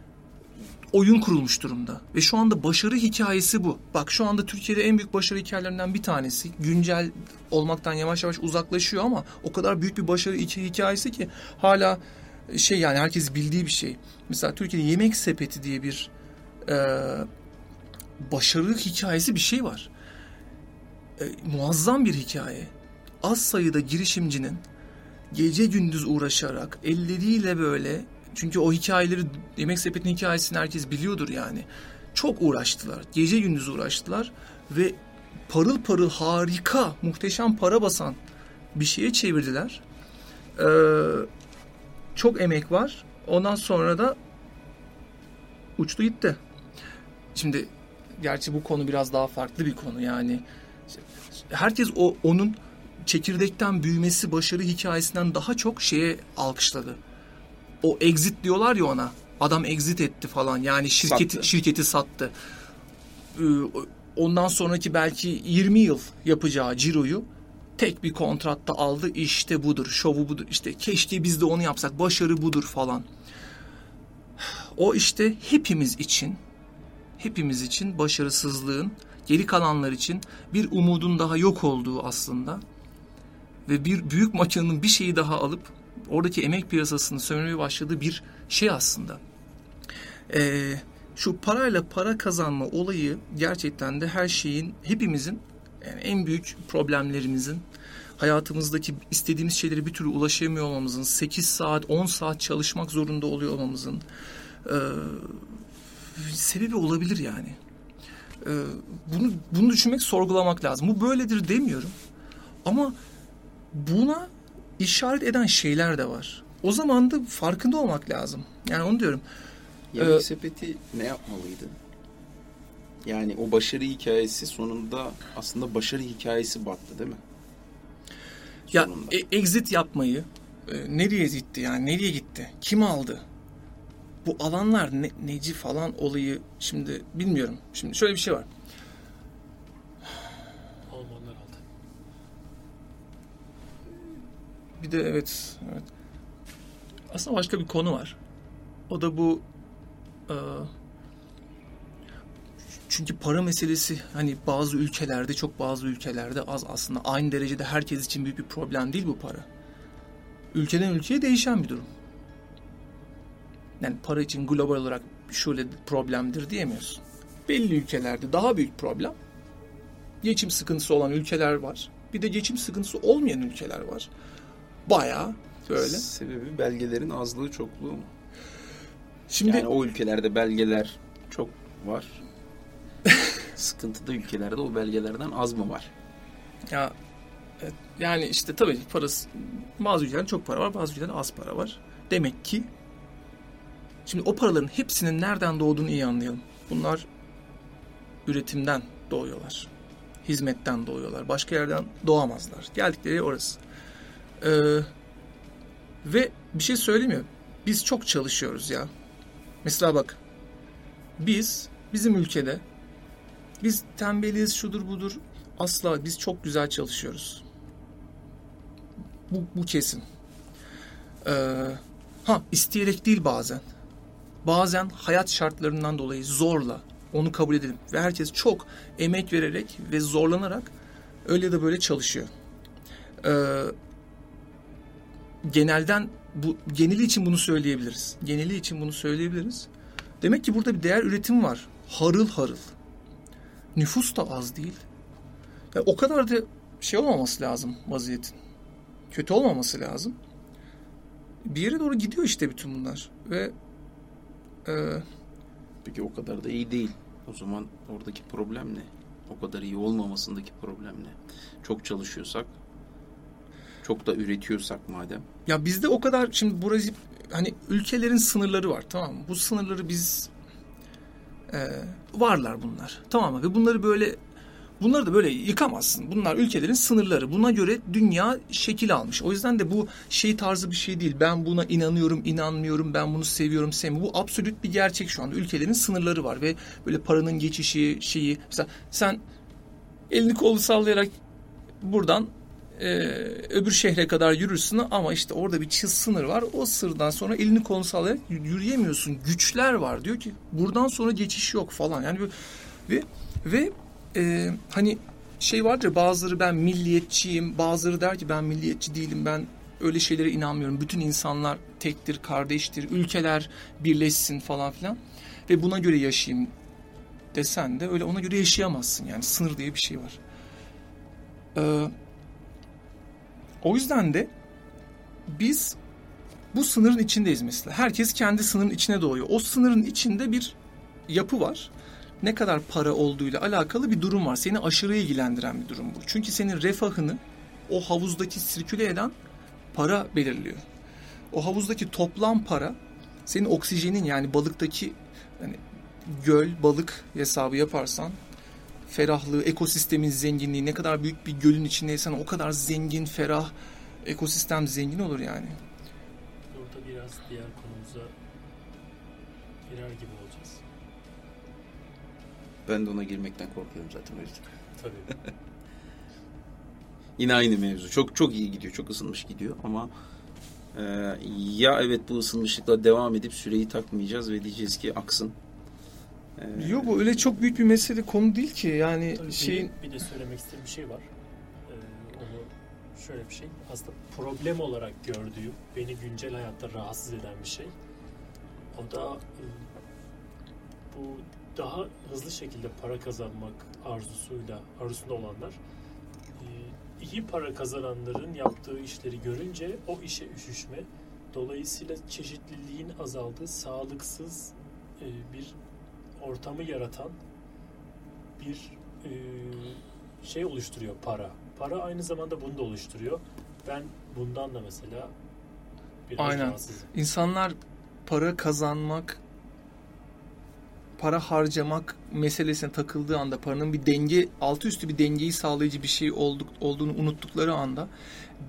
oyun 0.93 1.19
kurulmuş 1.19 1.63
durumda 1.63 2.01
ve 2.15 2.21
şu 2.21 2.37
anda 2.37 2.63
başarı 2.63 2.95
hikayesi 2.95 3.63
bu. 3.63 3.77
Bak 3.93 4.11
şu 4.11 4.25
anda 4.25 4.45
Türkiye'de 4.45 4.83
en 4.83 4.97
büyük 4.97 5.13
başarı 5.13 5.39
hikayelerinden 5.39 5.93
bir 5.93 6.03
tanesi. 6.03 6.51
Güncel 6.59 7.11
olmaktan 7.51 7.93
yavaş 7.93 8.23
yavaş 8.23 8.39
uzaklaşıyor 8.39 9.03
ama 9.03 9.23
o 9.43 9.51
kadar 9.51 9.81
büyük 9.81 9.97
bir 9.97 10.07
başarı 10.07 10.37
hik- 10.37 10.63
hikayesi 10.63 11.11
ki 11.11 11.29
hala 11.57 11.99
şey 12.57 12.79
yani 12.79 12.97
herkes 12.97 13.35
bildiği 13.35 13.65
bir 13.65 13.71
şey. 13.71 13.97
Mesela 14.29 14.55
Türkiye'de 14.55 14.87
Yemek 14.87 15.15
Sepeti 15.15 15.63
diye 15.63 15.83
bir 15.83 16.09
e, 16.69 16.75
başarı 18.31 18.73
hikayesi 18.73 19.35
bir 19.35 19.39
şey 19.39 19.63
var. 19.63 19.89
E, 21.21 21.23
muazzam 21.55 22.05
bir 22.05 22.13
hikaye. 22.13 22.67
Az 23.23 23.41
sayıda 23.41 23.79
girişimcinin 23.79 24.57
gece 25.33 25.65
gündüz 25.65 26.05
uğraşarak 26.07 26.79
elleriyle 26.83 27.57
böyle 27.57 28.05
çünkü 28.35 28.59
o 28.59 28.73
hikayeleri 28.73 29.21
Yemek 29.57 29.79
Sepeti'nin 29.79 30.15
hikayesini 30.15 30.57
herkes 30.57 30.91
biliyordur 30.91 31.29
yani. 31.29 31.65
Çok 32.13 32.37
uğraştılar. 32.41 33.03
Gece 33.13 33.39
gündüz 33.39 33.69
uğraştılar 33.69 34.31
ve 34.71 34.95
parıl 35.49 35.81
parıl 35.81 36.09
harika, 36.09 36.95
muhteşem 37.01 37.57
para 37.57 37.81
basan 37.81 38.15
bir 38.75 38.85
şeye 38.85 39.13
çevirdiler. 39.13 39.81
Ee, 40.59 40.63
çok 42.15 42.41
emek 42.41 42.71
var. 42.71 43.03
Ondan 43.27 43.55
sonra 43.55 43.97
da 43.97 44.15
uçtu 45.77 46.03
gitti. 46.03 46.35
Şimdi 47.35 47.67
gerçi 48.21 48.53
bu 48.53 48.63
konu 48.63 48.87
biraz 48.87 49.13
daha 49.13 49.27
farklı 49.27 49.65
bir 49.65 49.75
konu 49.75 50.01
yani. 50.01 50.39
Herkes 51.49 51.89
o 51.95 52.15
onun 52.23 52.55
çekirdekten 53.05 53.83
büyümesi 53.83 54.31
başarı 54.31 54.61
hikayesinden 54.61 55.35
daha 55.35 55.53
çok 55.53 55.81
şeye 55.81 56.17
alkışladı. 56.37 56.95
O 57.83 57.97
exit 58.01 58.43
diyorlar 58.43 58.75
ya 58.75 58.85
ona. 58.85 59.11
Adam 59.39 59.65
exit 59.65 60.01
etti 60.01 60.27
falan. 60.27 60.57
Yani 60.57 60.89
şirketi 60.89 61.35
Sattı. 61.35 61.47
şirketi 61.47 61.83
sattı. 61.83 62.31
Ee, 63.39 63.43
Ondan 64.15 64.47
sonraki 64.47 64.93
belki 64.93 65.41
20 65.45 65.79
yıl 65.79 65.99
yapacağı 66.25 66.77
ciroyu 66.77 67.23
tek 67.77 68.03
bir 68.03 68.13
kontratta 68.13 68.73
aldı. 68.73 69.09
İşte 69.09 69.63
budur, 69.63 69.85
şovu 69.85 70.29
budur. 70.29 70.45
İşte 70.51 70.73
keşke 70.73 71.23
biz 71.23 71.41
de 71.41 71.45
onu 71.45 71.63
yapsak. 71.63 71.99
Başarı 71.99 72.41
budur 72.41 72.63
falan. 72.63 73.03
O 74.77 74.95
işte 74.95 75.35
hepimiz 75.49 75.99
için 75.99 76.35
hepimiz 77.17 77.61
için 77.61 77.97
başarısızlığın 77.97 78.91
geri 79.27 79.45
kalanlar 79.45 79.91
için 79.91 80.21
bir 80.53 80.71
umudun 80.71 81.19
daha 81.19 81.37
yok 81.37 81.63
olduğu 81.63 82.03
aslında 82.03 82.59
ve 83.69 83.85
bir 83.85 84.09
büyük 84.09 84.33
makinenin 84.33 84.83
bir 84.83 84.87
şeyi 84.87 85.15
daha 85.15 85.39
alıp 85.39 85.61
oradaki 86.09 86.41
emek 86.41 86.69
piyasasını 86.69 87.19
sömürmeye 87.19 87.57
başladığı 87.57 88.01
bir 88.01 88.23
şey 88.49 88.69
aslında. 88.69 89.19
Ee, 90.33 90.73
şu 91.15 91.37
parayla 91.37 91.83
para 91.89 92.17
kazanma 92.17 92.65
olayı 92.65 93.17
gerçekten 93.37 94.01
de 94.01 94.07
her 94.07 94.27
şeyin 94.27 94.73
hepimizin 94.83 95.39
yani 95.87 96.01
en 96.01 96.25
büyük 96.25 96.55
problemlerimizin 96.67 97.59
hayatımızdaki 98.17 98.95
istediğimiz 99.11 99.53
şeylere 99.53 99.85
bir 99.85 99.93
türlü 99.93 100.09
ulaşamıyor 100.09 100.65
olmamızın 100.65 101.03
8 101.03 101.45
saat 101.45 101.89
10 101.89 102.05
saat 102.05 102.39
çalışmak 102.39 102.91
zorunda 102.91 103.25
oluyor 103.25 103.51
olmamızın 103.53 104.01
e, 104.65 104.75
sebebi 106.33 106.75
olabilir 106.75 107.17
yani. 107.17 107.55
E, 108.45 108.51
bunu 109.13 109.31
bunu 109.51 109.69
düşünmek 109.69 110.01
sorgulamak 110.01 110.63
lazım. 110.63 110.87
Bu 110.87 111.07
böyledir 111.09 111.47
demiyorum. 111.47 111.89
Ama 112.65 112.93
buna 113.73 114.27
işaret 114.79 115.23
eden 115.23 115.45
şeyler 115.45 115.97
de 115.97 116.09
var. 116.09 116.43
O 116.63 116.71
zaman 116.71 117.11
da 117.11 117.21
farkında 117.29 117.77
olmak 117.77 118.09
lazım. 118.09 118.43
Yani 118.69 118.83
onu 118.83 118.99
diyorum. 118.99 119.21
Yemek 119.93 120.19
Ee, 120.19 120.23
sepeti 120.23 120.77
ne 120.93 121.03
yapmalıydı? 121.03 121.65
Yani 123.05 123.35
o 123.47 123.51
başarı 123.51 123.83
hikayesi 123.83 124.45
sonunda 124.45 125.11
aslında 125.35 125.75
başarı 125.75 126.01
hikayesi 126.01 126.65
battı 126.65 126.99
değil 126.99 127.09
mi? 127.09 127.15
Ya 128.73 128.83
Sonunda. 128.85 129.15
e- 129.15 129.37
exit 129.37 129.71
yapmayı 129.71 130.23
e, 130.71 130.97
nereye 130.97 131.27
gitti 131.27 131.61
yani 131.61 131.85
nereye 131.85 132.11
gitti? 132.11 132.49
Kim 132.61 132.83
aldı? 132.83 133.21
Bu 134.25 134.35
alanlar 134.39 135.01
ne, 135.01 135.09
neci 135.25 135.53
falan 135.53 135.93
olayı 135.97 136.39
şimdi 136.59 137.01
bilmiyorum. 137.13 137.57
Şimdi 137.73 137.95
şöyle 137.95 138.13
bir 138.13 138.19
şey 138.19 138.33
var. 138.33 138.45
Almanlar 140.91 141.31
aldı. 141.31 141.57
Bir 144.83 144.91
de 144.91 144.97
evet, 145.01 145.57
evet. 145.71 145.83
Aslında 147.13 147.37
başka 147.37 147.59
bir 147.59 147.65
konu 147.67 147.91
var. 147.93 148.17
O 148.89 149.01
da 149.01 149.17
bu 149.17 149.41
e, 150.29 150.35
çünkü 152.95 153.17
para 153.17 153.41
meselesi 153.41 153.99
hani 154.13 154.35
bazı 154.47 154.77
ülkelerde 154.77 155.33
çok 155.33 155.59
bazı 155.59 155.87
ülkelerde 155.87 156.41
az 156.41 156.65
aslında 156.67 157.01
aynı 157.03 157.31
derecede 157.31 157.63
herkes 157.63 158.05
için 158.05 158.25
büyük 158.25 158.37
bir 158.37 158.43
problem 158.43 158.93
değil 158.93 159.07
bu 159.07 159.19
para. 159.19 159.45
Ülkeden 160.55 160.93
ülkeye 160.93 161.21
değişen 161.21 161.63
bir 161.63 161.69
durum. 161.69 161.85
Yani 163.81 163.95
para 164.03 164.21
için 164.21 164.47
global 164.47 164.75
olarak 164.75 165.01
şöyle 165.31 165.65
problemdir 165.85 166.49
diyemiyorsun. 166.49 167.03
Belli 167.49 167.75
ülkelerde 167.75 168.33
daha 168.33 168.57
büyük 168.57 168.77
problem. 168.77 169.13
Geçim 170.23 170.51
sıkıntısı 170.51 170.93
olan 170.93 171.11
ülkeler 171.11 171.53
var. 171.53 171.89
Bir 172.13 172.21
de 172.21 172.27
geçim 172.27 172.57
sıkıntısı 172.57 172.97
olmayan 172.97 173.41
ülkeler 173.41 173.81
var. 173.81 174.09
Bayağı 174.89 175.33
böyle. 175.69 175.97
Sebebi 175.97 176.57
belgelerin 176.57 177.09
azlığı 177.09 177.51
çokluğu 177.51 177.91
mu? 177.91 178.03
Şimdi 179.27 179.57
Yani 179.57 179.67
o 179.67 179.85
ülkelerde 179.85 180.35
belgeler 180.35 180.99
çok 181.29 181.49
var. 181.85 182.22
Sıkıntıda 183.55 184.13
ülkelerde 184.13 184.55
o 184.55 184.75
belgelerden 184.75 185.31
az 185.31 185.53
mı 185.53 185.69
var? 185.69 185.91
ya 186.71 186.93
evet, 187.61 187.73
yani 187.99 188.25
işte 188.25 188.55
tabii 188.55 188.79
parası 188.93 189.29
bazı 189.79 190.05
ülkelerde 190.05 190.27
çok 190.27 190.45
para 190.45 190.59
var, 190.59 190.73
bazı 190.73 190.93
ülkelerde 190.93 191.13
az 191.13 191.33
para 191.33 191.57
var. 191.57 191.79
Demek 192.11 192.45
ki 192.45 192.63
şimdi 194.05 194.29
o 194.29 194.35
paraların 194.35 194.67
hepsinin 194.67 195.21
nereden 195.21 195.59
doğduğunu 195.59 195.89
iyi 195.89 196.05
anlayalım. 196.05 196.41
Bunlar 196.69 197.05
üretimden 198.27 198.83
doğuyorlar. 199.11 199.67
Hizmetten 200.27 200.87
doğuyorlar. 200.87 201.27
Başka 201.29 201.55
yerden 201.55 201.85
doğamazlar. 202.07 202.67
Geldikleri 202.73 203.21
orası. 203.21 203.59
Ee, 204.45 204.49
ve 206.05 206.31
bir 206.53 206.63
şey 206.63 206.75
söylemiyor. 206.75 207.23
Biz 207.65 207.85
çok 207.85 208.07
çalışıyoruz 208.07 208.69
ya. 208.69 208.87
Mesela 209.63 209.95
bak. 209.95 210.17
Biz 211.19 211.69
bizim 211.93 212.15
ülkede 212.15 212.59
biz 213.63 213.83
tembeliz 213.97 214.53
şudur 214.53 214.87
budur 214.87 215.17
asla 215.59 216.05
biz 216.05 216.19
çok 216.19 216.43
güzel 216.43 216.69
çalışıyoruz. 216.69 217.43
Bu, 219.31 219.43
bu 219.55 219.65
kesin. 219.65 220.03
Ee, 221.27 221.31
ha 222.23 222.41
isteyerek 222.51 223.05
değil 223.05 223.23
bazen. 223.23 223.61
Bazen 224.47 224.89
hayat 224.89 225.29
şartlarından 225.29 225.97
dolayı 225.97 226.25
zorla 226.25 226.81
onu 227.13 227.31
kabul 227.31 227.55
edelim. 227.55 227.77
Ve 227.93 228.01
herkes 228.01 228.31
çok 228.31 228.67
emek 228.99 229.33
vererek 229.33 229.79
ve 229.91 229.99
zorlanarak 229.99 230.71
öyle 231.27 231.51
de 231.51 231.61
böyle 231.61 231.79
çalışıyor. 231.79 232.27
Ee, 233.25 233.63
genelden 235.51 236.09
bu 236.35 236.57
geneli 236.73 237.03
için 237.03 237.25
bunu 237.25 237.37
söyleyebiliriz. 237.37 238.15
Geneli 238.23 238.55
için 238.55 238.81
bunu 238.81 238.93
söyleyebiliriz. 238.93 239.67
Demek 240.21 240.43
ki 240.43 240.55
burada 240.55 240.73
bir 240.75 240.83
değer 240.83 241.03
üretim 241.03 241.43
var. 241.43 241.67
Harıl 241.87 242.27
harıl. 242.29 242.57
Nüfus 243.77 244.15
da 244.15 244.31
az 244.31 244.55
değil. 244.55 244.73
Ya 245.75 245.81
o 245.85 245.95
kadar 245.95 246.29
da 246.29 246.35
şey 246.81 246.99
olmaması 246.99 247.43
lazım 247.43 247.75
vaziyetin. 247.87 248.35
Kötü 249.11 249.33
olmaması 249.33 249.79
lazım. 249.79 250.15
Bir 251.45 251.61
yere 251.61 251.79
doğru 251.79 251.95
gidiyor 251.95 252.23
işte 252.23 252.49
bütün 252.49 252.73
bunlar. 252.75 253.09
Ve 253.29 253.51
e, 254.67 254.73
Peki 255.85 256.01
o 256.01 256.13
kadar 256.13 256.43
da 256.43 256.49
iyi 256.49 256.71
değil. 256.71 256.91
O 257.27 257.33
zaman 257.33 257.65
oradaki 257.89 258.23
problem 258.23 258.75
ne? 258.75 258.81
O 259.29 259.39
kadar 259.39 259.61
iyi 259.61 259.77
olmamasındaki 259.77 260.51
problem 260.61 260.95
ne? 260.95 261.13
Çok 261.63 261.85
çalışıyorsak, 261.85 262.45
çok 263.83 264.05
da 264.05 264.15
üretiyorsak 264.15 264.89
madem. 264.89 265.21
Ya 265.47 265.65
bizde 265.65 265.87
o 265.87 265.99
kadar 265.99 266.29
şimdi 266.31 266.61
burası 266.61 266.89
hani 267.31 267.53
ülkelerin 267.69 268.17
sınırları 268.17 268.69
var 268.69 268.83
tamam 268.89 269.13
mı? 269.13 269.21
Bu 269.27 269.35
sınırları 269.35 269.89
biz 269.89 270.29
e, 271.53 271.59
varlar 272.13 272.63
bunlar 272.63 272.99
tamam 273.09 273.33
mı? 273.33 273.43
Ve 273.43 273.55
bunları 273.55 273.83
böyle 273.83 274.15
bunları 274.81 275.05
da 275.05 275.13
böyle 275.13 275.29
yıkamazsın. 275.29 276.11
Bunlar 276.11 276.35
ülkelerin 276.35 276.73
sınırları. 276.73 277.31
Buna 277.31 277.51
göre 277.51 277.79
dünya 277.93 278.37
şekil 278.51 278.95
almış. 278.95 279.21
O 279.23 279.31
yüzden 279.31 279.59
de 279.59 279.71
bu 279.71 279.87
şey 280.09 280.37
tarzı 280.37 280.71
bir 280.71 280.75
şey 280.75 280.99
değil. 280.99 281.15
Ben 281.19 281.45
buna 281.45 281.63
inanıyorum, 281.63 282.21
inanmıyorum. 282.25 282.93
Ben 282.93 283.13
bunu 283.13 283.23
seviyorum, 283.23 283.73
sevmiyorum. 283.73 284.13
Bu 284.13 284.17
absolut 284.17 284.63
bir 284.63 284.71
gerçek 284.71 285.09
şu 285.09 285.23
anda. 285.23 285.35
Ülkelerin 285.35 285.73
sınırları 285.73 286.23
var 286.23 286.41
ve 286.41 286.55
böyle 286.85 286.99
paranın 286.99 287.39
geçişi 287.39 287.97
şeyi. 288.01 288.37
Mesela 288.49 288.67
sen 288.91 289.19
elini 290.11 290.33
kolu 290.33 290.59
sallayarak 290.59 291.09
buradan 291.81 292.27
e, 292.79 292.87
öbür 293.49 293.71
şehre 293.71 294.07
kadar 294.07 294.31
yürürsün 294.31 294.81
ama 294.91 295.13
işte 295.13 295.33
orada 295.33 295.61
bir 295.61 295.69
çiz 295.69 295.93
sınır 295.93 296.23
var. 296.23 296.43
O 296.53 296.65
sınırdan 296.65 297.09
sonra 297.09 297.35
elini 297.35 297.63
kolunu 297.63 297.83
sallayarak 297.83 298.21
yürüyemiyorsun. 298.29 299.17
Güçler 299.25 299.73
var. 299.73 300.05
Diyor 300.05 300.19
ki 300.19 300.31
buradan 300.51 300.87
sonra 300.87 301.11
geçiş 301.11 301.53
yok 301.53 301.71
falan. 301.71 302.01
Yani 302.03 302.19
ve 302.89 303.03
ve 303.45 303.71
e, 304.15 304.51
hani 304.69 304.97
şey 305.39 305.65
vardır 305.65 305.95
bazıları 305.95 306.39
ben 306.39 306.55
milliyetçiyim. 306.55 307.57
Bazıları 307.57 308.01
der 308.01 308.17
ki 308.17 308.29
ben 308.29 308.43
milliyetçi 308.43 308.95
değilim. 308.95 309.25
Ben 309.25 309.47
öyle 309.81 309.99
şeylere 309.99 310.31
inanmıyorum. 310.31 310.81
Bütün 310.81 310.99
insanlar 310.99 311.57
tektir, 311.79 312.17
kardeştir. 312.17 312.87
Ülkeler 312.91 313.49
birleşsin 313.79 314.39
falan 314.39 314.71
filan. 314.71 314.97
Ve 315.49 315.63
buna 315.63 315.79
göre 315.79 315.97
yaşayayım 315.97 316.47
desen 317.35 317.79
de 317.79 317.89
öyle 317.89 318.03
ona 318.03 318.19
göre 318.19 318.37
yaşayamazsın. 318.37 319.05
Yani 319.05 319.23
sınır 319.23 319.57
diye 319.57 319.73
bir 319.73 319.79
şey 319.79 319.97
var. 319.99 320.19
Ee, 321.57 321.87
o 323.63 323.75
yüzden 323.75 324.13
de 324.13 324.27
biz 325.27 325.75
bu 326.55 326.63
sınırın 326.63 326.97
içindeyiz 326.97 327.41
mesela. 327.41 327.77
Herkes 327.77 328.13
kendi 328.13 328.43
sınırın 328.43 328.69
içine 328.69 329.01
doğuyor. 329.01 329.25
O 329.29 329.39
sınırın 329.39 329.83
içinde 329.83 330.31
bir 330.31 330.55
yapı 331.09 331.39
var. 331.39 331.71
Ne 332.23 332.35
kadar 332.35 332.59
para 332.61 332.93
olduğuyla 332.93 333.41
alakalı 333.41 333.91
bir 333.91 334.01
durum 334.01 334.25
var. 334.25 334.35
Seni 334.35 334.59
aşırı 334.59 334.95
ilgilendiren 334.95 335.61
bir 335.61 335.69
durum 335.69 335.85
bu. 335.95 335.99
Çünkü 336.05 336.31
senin 336.31 336.61
refahını 336.61 337.17
o 337.69 337.81
havuzdaki 337.81 338.39
sirküle 338.39 338.85
eden 338.85 339.11
para 339.73 340.07
belirliyor. 340.15 340.57
O 341.33 341.45
havuzdaki 341.45 341.91
toplam 341.91 342.43
para 342.43 342.75
senin 343.25 343.45
oksijenin 343.45 344.03
yani 344.03 344.33
balıktaki 344.33 344.93
hani 345.41 345.55
göl, 346.25 346.49
balık 346.63 347.03
hesabı 347.13 347.55
yaparsan 347.57 348.11
ferahlığı, 348.93 349.43
ekosistemin 349.43 350.09
zenginliği 350.09 350.65
ne 350.65 350.73
kadar 350.73 351.03
büyük 351.03 351.27
bir 351.27 351.31
gölün 351.31 351.65
içindeysen 351.65 352.11
o 352.11 352.25
kadar 352.25 352.51
zengin, 352.51 353.05
ferah 353.05 353.51
ekosistem 354.05 354.67
zengin 354.67 354.99
olur 354.99 355.19
yani. 355.19 355.47
Burada 356.55 356.87
biraz 356.87 357.11
diğer 357.29 357.43
konumuza 357.61 358.09
girer 359.69 359.89
gibi 359.89 360.11
olacağız. 360.23 360.53
Ben 362.69 362.85
de 362.85 362.89
ona 362.89 363.03
girmekten 363.03 363.47
korkuyorum 363.47 363.91
zaten 363.91 364.17
o 364.17 364.21
yüzden. 364.21 364.43
Tabii. 364.81 365.31
Yine 367.17 367.33
aynı 367.33 367.57
mevzu. 367.57 367.89
Çok 367.89 368.15
çok 368.15 368.33
iyi 368.33 368.51
gidiyor. 368.51 368.73
Çok 368.73 368.89
ısınmış 368.89 369.23
gidiyor 369.23 369.55
ama 369.63 369.89
e, 370.77 370.83
ya 371.57 371.81
evet 371.81 372.01
bu 372.09 372.17
ısınmışlıkla 372.17 372.83
devam 372.83 373.15
edip 373.15 373.33
süreyi 373.33 373.67
takmayacağız 373.67 374.31
ve 374.31 374.43
diyeceğiz 374.43 374.77
ki 374.77 374.93
aksın. 374.95 375.33
E, 376.41 376.67
Yok 376.67 376.85
bu 376.85 376.99
öyle 376.99 377.17
çok 377.17 377.41
büyük 377.41 377.59
bir 377.59 377.63
mesele 377.63 378.01
konu 378.01 378.35
değil 378.35 378.53
ki 378.53 378.67
yani 378.67 379.15
Tabii 379.17 379.31
şeyin 379.31 379.71
bir 379.83 379.91
de 379.91 379.99
söylemek 379.99 380.39
istediğim 380.39 380.65
bir 380.65 380.69
şey 380.69 380.89
var. 380.89 381.01
Ee, 381.69 381.73
onu 382.17 382.43
şöyle 383.07 383.29
bir 383.29 383.33
şey. 383.33 383.47
Aslında 383.71 383.91
problem 384.17 384.59
olarak 384.59 384.93
gördüğüm, 385.05 385.53
beni 385.75 385.95
güncel 385.95 386.33
hayatta 386.33 386.69
rahatsız 386.73 387.13
eden 387.13 387.33
bir 387.43 387.49
şey. 387.49 387.65
O 388.77 388.91
da 388.95 389.13
e, 389.15 389.43
bu 390.97 391.17
daha 391.57 391.85
hızlı 392.11 392.31
şekilde 392.31 392.67
para 392.81 392.99
kazanmak 392.99 393.53
arzusuyla, 393.85 394.59
arzusunda 394.81 395.13
olanlar 395.13 395.49
e, 396.41 396.47
iyi 397.05 397.25
para 397.25 397.53
kazananların 397.53 398.33
yaptığı 398.33 398.79
işleri 398.79 399.21
görünce 399.21 399.75
o 399.87 400.01
işe 400.01 400.25
üşüşme, 400.27 400.77
dolayısıyla 401.33 401.95
çeşitliliğin 402.09 402.89
azaldığı 402.99 403.47
sağlıksız 403.47 404.51
e, 405.01 405.05
bir 405.33 405.53
ortamı 406.27 406.63
yaratan 406.63 407.09
bir 408.41 408.71
e, 409.05 409.11
şey 410.23 410.45
oluşturuyor 410.45 410.95
para. 411.01 411.31
Para 411.59 411.75
aynı 411.75 412.03
zamanda 412.03 412.41
bunu 412.41 412.57
da 412.57 412.61
oluşturuyor. 412.61 413.19
Ben 413.67 413.83
bundan 414.15 414.53
da 414.53 414.61
mesela 414.61 415.07
biraz 416.09 416.29
Aynen. 416.29 416.47
rahatsızım. 416.47 416.87
insanlar 416.95 417.53
para 418.05 418.35
kazanmak 418.35 419.19
para 420.97 421.19
harcamak 421.19 421.95
meselesine 422.11 422.71
takıldığı 422.71 423.17
anda 423.17 423.41
paranın 423.41 423.73
bir 423.73 423.85
denge 423.85 424.27
altı 424.41 424.67
üstü 424.67 424.89
bir 424.89 424.97
dengeyi 424.97 425.33
sağlayıcı 425.33 425.83
bir 425.83 425.87
şey 425.87 426.11
olduk, 426.11 426.47
olduğunu 426.61 426.93
unuttukları 426.93 427.53
anda 427.53 427.87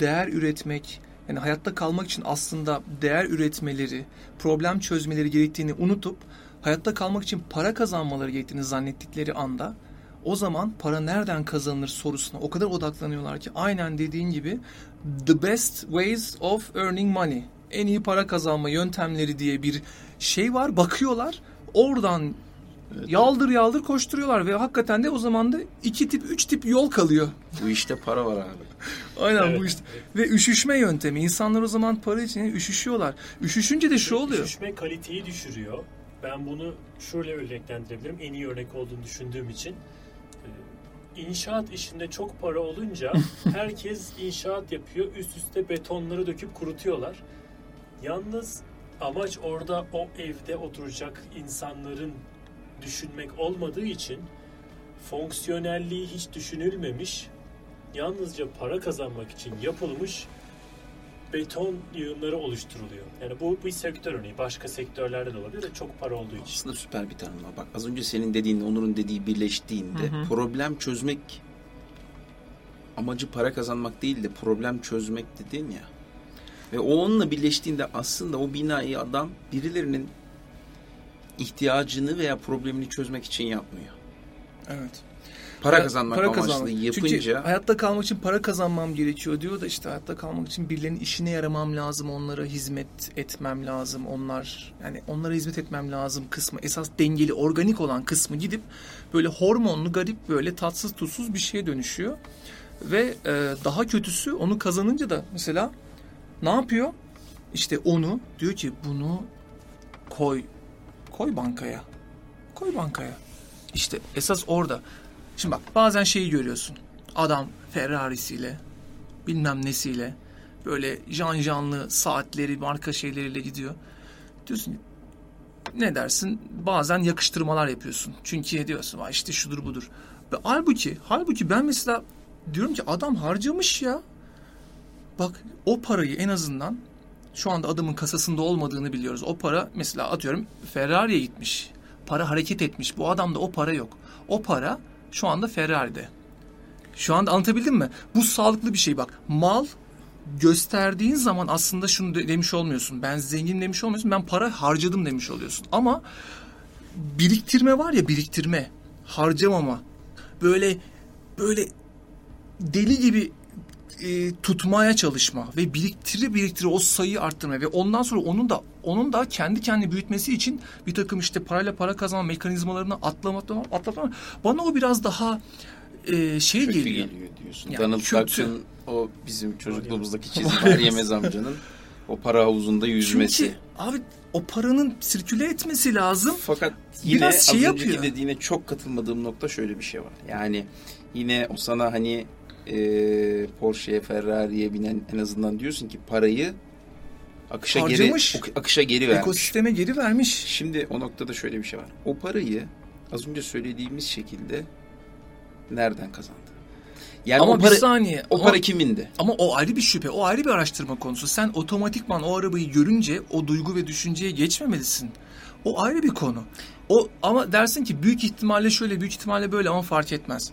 değer 0.01 0.29
üretmek 0.29 1.01
yani 1.29 1.39
hayatta 1.39 1.75
kalmak 1.75 2.07
için 2.07 2.23
aslında 2.27 2.83
değer 3.03 3.25
üretmeleri, 3.25 4.05
problem 4.39 4.79
çözmeleri 4.79 5.31
gerektiğini 5.31 5.73
unutup 5.73 6.17
hayatta 6.65 6.95
kalmak 6.95 7.23
için 7.23 7.43
para 7.51 7.75
kazanmaları 7.75 8.31
gerektiğini 8.31 8.65
zannettikleri 8.65 9.33
anda 9.33 9.75
o 10.25 10.37
zaman 10.37 10.73
para 10.79 11.01
nereden 11.01 11.45
kazanılır 11.45 11.89
sorusuna 11.89 12.41
o 12.41 12.51
kadar 12.51 12.67
odaklanıyorlar 12.67 13.41
ki 13.41 13.51
aynen 13.55 13.99
dediğin 13.99 14.31
gibi 14.31 14.61
the 15.27 15.43
best 15.43 15.81
ways 15.81 16.37
of 16.41 16.77
earning 16.77 17.13
money 17.13 17.45
en 17.71 17.87
iyi 17.87 18.03
para 18.03 18.27
kazanma 18.27 18.69
yöntemleri 18.71 19.39
diye 19.39 19.63
bir 19.63 19.83
şey 20.19 20.55
var 20.55 20.77
bakıyorlar 20.77 21.41
oradan 21.75 22.35
yaldır 23.07 23.49
yaldır 23.49 23.83
koşturuyorlar 23.83 24.47
ve 24.47 24.55
hakikaten 24.55 25.05
de 25.05 25.11
o 25.11 25.19
zaman 25.19 25.53
da 25.53 25.59
iki 25.83 26.09
tip 26.09 26.25
üç 26.31 26.45
tip 26.45 26.67
yol 26.67 26.91
kalıyor. 26.91 27.29
bu 27.63 27.69
işte 27.69 27.97
para 27.97 28.27
var 28.27 28.37
abi. 28.37 28.65
Aynen 29.21 29.43
Evet. 29.43 29.61
bu 29.61 29.67
işte. 29.67 29.83
Ve 30.17 30.29
üşüşme 30.29 30.79
yöntemi. 30.79 31.21
İnsanlar 31.21 31.63
o 31.63 31.67
zaman 31.67 31.97
para 31.97 32.23
için 32.23 32.45
üşüşüyorlar. 32.45 33.15
Üşüşünce 33.43 33.91
de 33.91 33.99
şu 33.99 34.17
oluyor. 34.17 34.45
Düşüşme 34.45 34.75
kaliteyi 34.75 35.27
düşürüyor. 35.27 35.85
Ben 36.25 36.47
bunu 36.47 36.75
şöyle 36.99 37.35
örneklendirebilirim. 37.35 38.19
En 38.21 38.33
iyi 38.33 38.49
örnek 38.49 38.75
olduğunu 38.75 39.03
düşündüğüm 39.03 39.51
için. 39.51 39.77
Ee, 41.17 41.21
İnşaat 41.21 41.73
işinde 41.73 42.07
çok 42.07 42.41
para 42.41 42.61
olunca 42.61 43.13
herkes 43.53 44.13
inşaat 44.19 44.73
yapıyor. 44.73 45.17
Üst 45.17 45.37
üste 45.37 45.69
betonları 45.69 46.27
döküp 46.27 46.55
kurutuyorlar. 46.55 47.23
Yalnız 48.03 48.63
amaç 49.01 49.39
orada 49.43 49.87
o 49.93 50.09
evde 50.19 50.57
oturacak 50.57 51.23
insanların 51.37 52.13
düşünmek 52.83 53.39
olmadığı 53.39 53.85
için 53.85 54.21
fonksiyonelliği 55.11 56.07
hiç 56.07 56.33
düşünülmemiş. 56.33 57.27
Yalnızca 57.95 58.47
para 58.61 58.81
kazanmak 58.81 59.31
için 59.31 59.55
yapılmış 59.63 60.27
beton 61.35 61.77
yığınları 61.95 62.37
oluşturuluyor. 62.37 63.05
Yani 63.23 63.41
bu 63.41 63.59
bir 63.65 63.71
sektör 63.71 64.15
örneği. 64.15 64.39
Başka 64.39 64.69
sektörlerde 64.69 65.35
de 65.35 65.39
olabilir 65.39 65.63
de 65.63 65.75
çok 65.75 66.01
para 66.01 66.15
olduğu 66.15 66.35
için. 66.35 66.45
Aslında 66.45 66.77
süper 66.77 67.11
bir 67.11 67.15
tanım 67.15 67.45
var. 67.45 67.57
Bak 67.57 67.67
az 67.75 67.87
önce 67.87 68.03
senin 68.03 68.35
dediğin, 68.35 68.61
Onur'un 68.61 68.97
dediği 68.97 69.27
birleştiğinde 69.27 70.03
Hı 70.03 70.17
hı. 70.17 70.29
problem 70.29 70.79
çözmek 70.79 71.43
amacı 72.97 73.31
para 73.31 73.53
kazanmak 73.53 74.03
değil 74.03 74.23
de 74.23 74.29
problem 74.29 74.81
çözmek 74.81 75.25
dedin 75.39 75.71
ya. 75.71 75.83
Ve 76.73 76.79
o 76.79 76.95
onunla 76.95 77.31
birleştiğinde 77.31 77.87
aslında 77.95 78.39
o 78.39 78.55
binayı 78.55 79.01
adam 79.01 79.31
birilerinin 79.53 80.09
ihtiyacını 81.39 82.19
veya 82.19 82.37
problemini 82.37 82.89
çözmek 82.89 83.25
için 83.25 83.45
yapmıyor. 83.45 83.95
Evet. 84.69 85.03
Para 85.65 85.83
kazanmak 85.83 86.19
para 86.19 86.27
amaçlı 86.27 86.43
kazanmak. 86.43 86.69
Çünkü 86.69 87.09
yapınca 87.09 87.45
hayatta 87.45 87.77
kalmak 87.77 88.05
için 88.05 88.17
para 88.17 88.43
kazanmam 88.43 88.95
gerekiyor 88.95 89.41
diyor 89.41 89.61
da 89.61 89.67
işte 89.67 89.89
hayatta 89.89 90.17
kalmak 90.17 90.49
için 90.49 90.69
birilerinin 90.69 91.01
işine 91.01 91.31
yaramam 91.31 91.77
lazım, 91.77 92.11
onlara 92.11 92.45
hizmet 92.45 93.11
etmem 93.17 93.67
lazım, 93.67 94.07
onlar 94.07 94.75
yani 94.83 95.03
onlara 95.09 95.33
hizmet 95.35 95.59
etmem 95.59 95.93
lazım 95.93 96.25
kısmı 96.31 96.59
esas 96.63 96.91
dengeli, 96.99 97.33
organik 97.33 97.81
olan 97.81 98.05
kısmı 98.05 98.37
gidip 98.37 98.61
böyle 99.15 99.29
hormonlu, 99.29 99.93
garip 99.93 100.29
böyle 100.29 100.55
tatsız 100.55 100.93
tuzsuz 100.93 101.35
bir 101.35 101.39
şeye 101.39 101.67
dönüşüyor. 101.67 102.17
Ve 102.83 103.15
e, 103.27 103.55
daha 103.65 103.87
kötüsü 103.87 104.33
onu 104.33 104.59
kazanınca 104.59 105.11
da 105.11 105.25
mesela 105.33 105.71
ne 106.43 106.51
yapıyor? 106.51 106.93
İşte 107.55 107.79
onu 107.79 108.21
diyor 108.39 108.53
ki 108.53 108.73
bunu 108.89 109.23
koy 110.11 110.43
koy 111.11 111.37
bankaya. 111.37 111.85
Koy 112.55 112.75
bankaya. 112.77 113.17
İşte 113.75 113.99
esas 114.17 114.45
orada. 114.47 114.81
Şimdi 115.37 115.55
bak 115.55 115.61
bazen 115.75 116.05
şeyi 116.05 116.31
görüyorsun. 116.31 116.77
Adam 117.15 117.49
Ferrari'siyle 117.71 118.59
bilmem 119.27 119.65
nesiyle 119.65 120.15
böyle 120.67 120.99
jan 121.09 121.37
janlı 121.37 121.91
saatleri 121.91 122.57
marka 122.57 122.93
şeyleriyle 122.93 123.41
gidiyor. 123.41 123.75
Diyorsun 124.47 124.79
ne 125.77 125.95
dersin? 125.95 126.41
Bazen 126.67 126.99
yakıştırmalar 126.99 127.69
yapıyorsun. 127.69 128.15
Çünkü 128.25 128.67
diyorsun? 128.67 128.99
Vay 128.99 129.11
işte 129.11 129.33
şudur 129.33 129.65
budur. 129.65 129.91
Ve 130.33 130.37
halbuki, 130.43 130.99
halbuki 131.05 131.51
ben 131.51 131.65
mesela 131.65 132.03
diyorum 132.55 132.75
ki 132.75 132.83
adam 132.87 133.17
harcamış 133.17 133.83
ya. 133.83 134.03
Bak 135.19 135.45
o 135.67 135.81
parayı 135.81 136.17
en 136.17 136.29
azından 136.29 136.79
şu 137.35 137.51
anda 137.51 137.69
adamın 137.69 137.95
kasasında 137.95 138.43
olmadığını 138.43 138.93
biliyoruz. 138.93 139.23
O 139.23 139.37
para 139.37 139.71
mesela 139.75 140.11
atıyorum 140.11 140.47
Ferrari'ye 140.73 141.21
gitmiş. 141.21 141.71
Para 142.07 142.31
hareket 142.31 142.63
etmiş. 142.63 142.99
Bu 142.99 143.11
adamda 143.11 143.39
o 143.39 143.51
para 143.51 143.73
yok. 143.73 143.99
O 144.29 144.43
para 144.43 144.79
şu 145.15 145.29
anda 145.29 145.49
Ferrari'de. 145.49 146.09
Şu 146.97 147.15
anda 147.15 147.31
anlatabildim 147.31 147.77
mi? 147.77 147.91
Bu 148.15 148.23
sağlıklı 148.23 148.73
bir 148.73 148.79
şey 148.79 148.97
bak. 148.97 149.19
Mal 149.29 149.67
gösterdiğin 150.41 151.15
zaman 151.15 151.49
aslında 151.49 151.89
şunu 151.89 152.15
de- 152.15 152.29
demiş 152.29 152.55
olmuyorsun. 152.55 153.03
Ben 153.03 153.19
zengin 153.19 153.61
demiş 153.61 153.85
olmuyorsun. 153.85 154.11
Ben 154.11 154.27
para 154.27 154.51
harcadım 154.63 155.07
demiş 155.07 155.31
oluyorsun. 155.31 155.67
Ama 155.73 156.03
biriktirme 156.97 157.79
var 157.79 157.93
ya 157.93 158.09
biriktirme, 158.09 158.71
harcamama. 159.05 159.81
Böyle 160.43 160.79
böyle 161.39 161.69
deli 162.61 162.99
gibi 163.01 163.33
e, 164.05 164.33
tutmaya 164.43 164.97
çalışma 164.97 165.49
ve 165.57 165.75
biriktiri 165.75 166.35
biriktiri 166.35 166.69
o 166.69 166.79
sayıyı 166.79 167.21
arttırma 167.21 167.61
ve 167.61 167.67
ondan 167.67 168.03
sonra 168.03 168.21
onun 168.21 168.49
da 168.51 168.63
onun 168.83 169.13
da 169.13 169.29
kendi 169.29 169.61
kendini 169.61 169.93
büyütmesi 169.93 170.35
için 170.35 170.61
bir 170.87 170.95
takım 170.95 171.19
işte 171.19 171.41
parayla 171.41 171.75
para 171.77 171.97
kazanma 171.97 172.23
mekanizmalarını 172.23 172.95
atlama 172.95 173.39
atlama 173.39 173.63
atlama 173.73 174.11
bana 174.45 174.63
o 174.63 174.75
biraz 174.75 175.05
daha 175.05 175.41
e, 176.07 176.41
şey 176.41 176.67
Kötü 176.67 176.79
geliyor. 176.79 177.09
geliyor 177.09 177.29
diyorsun. 177.43 177.71
Yani 177.71 177.83
Donald. 177.83 178.01
Duck'ın 178.01 178.63
o 178.87 179.09
bizim 179.27 179.59
çocukluğumuzdaki 179.59 180.39
yemez. 180.39 180.63
var 180.65 180.79
yemez 180.79 181.13
amcanın 181.13 181.57
o 182.09 182.17
para 182.17 182.45
havuzunda 182.45 182.87
yüzmesi. 182.87 183.37
Çünkü 183.37 183.55
abi 183.79 183.99
o 184.33 184.45
paranın 184.45 184.95
sirküle 185.01 185.45
etmesi 185.49 185.95
lazım. 185.95 186.37
Fakat 186.41 186.73
yine 187.05 187.17
Biraz 187.17 187.35
az 187.35 187.47
şey 187.47 187.67
önceki 187.67 187.89
yapıyor. 187.89 188.03
dediğine 188.03 188.35
çok 188.35 188.67
katılmadığım 188.67 189.25
nokta 189.25 189.49
şöyle 189.49 189.79
bir 189.79 189.85
şey 189.85 190.01
var. 190.01 190.13
Yani 190.29 190.67
yine 191.15 191.47
o 191.51 191.57
sana 191.57 191.93
hani 191.93 192.27
e, 192.67 193.47
Porsche'ye, 193.61 194.01
Ferrari'ye 194.01 194.73
binen 194.73 195.01
en 195.13 195.19
azından 195.19 195.59
diyorsun 195.59 195.89
ki 195.89 195.99
parayı 196.07 196.55
akışa 197.51 197.83
Harcamış. 197.83 198.33
geri 198.33 198.53
akışa 198.57 198.83
geri 198.83 199.09
vermiş. 199.09 199.21
Ekosisteme 199.21 199.71
geri 199.71 199.97
vermiş. 199.97 200.45
Şimdi 200.47 200.87
o 200.91 201.01
noktada 201.01 201.33
şöyle 201.33 201.59
bir 201.59 201.65
şey 201.65 201.79
var. 201.79 201.89
O 202.05 202.19
parayı 202.19 202.65
az 203.13 203.29
önce 203.29 203.43
söylediğimiz 203.43 204.05
şekilde 204.05 204.63
nereden 205.71 206.13
kazandı? 206.13 206.41
Yani 207.27 207.43
ama 207.43 207.53
o 207.53 207.59
para 207.59 207.71
bir 207.71 207.77
saniye. 207.77 208.23
o 208.31 208.43
para 208.43 208.61
kimindi? 208.61 209.11
Ama 209.19 209.33
o 209.33 209.57
ayrı 209.57 209.77
bir 209.77 209.81
şüphe, 209.81 210.11
o 210.11 210.25
ayrı 210.25 210.45
bir 210.45 210.51
araştırma 210.51 210.99
konusu. 210.99 211.27
Sen 211.27 211.51
otomatikman 211.55 212.23
o 212.23 212.37
arabayı 212.37 212.71
görünce 212.71 213.21
o 213.31 213.47
duygu 213.47 213.77
ve 213.77 213.87
düşünceye 213.87 214.31
geçmemelisin. 214.31 215.11
O 215.65 215.83
ayrı 215.83 216.03
bir 216.03 216.09
konu. 216.09 216.43
O 216.89 217.09
ama 217.23 217.53
dersin 217.53 217.85
ki 217.85 218.03
büyük 218.03 218.25
ihtimalle 218.25 218.71
şöyle, 218.71 219.01
büyük 219.01 219.13
ihtimalle 219.13 219.53
böyle 219.53 219.69
ama 219.69 219.83
fark 219.83 220.13
etmez. 220.13 220.51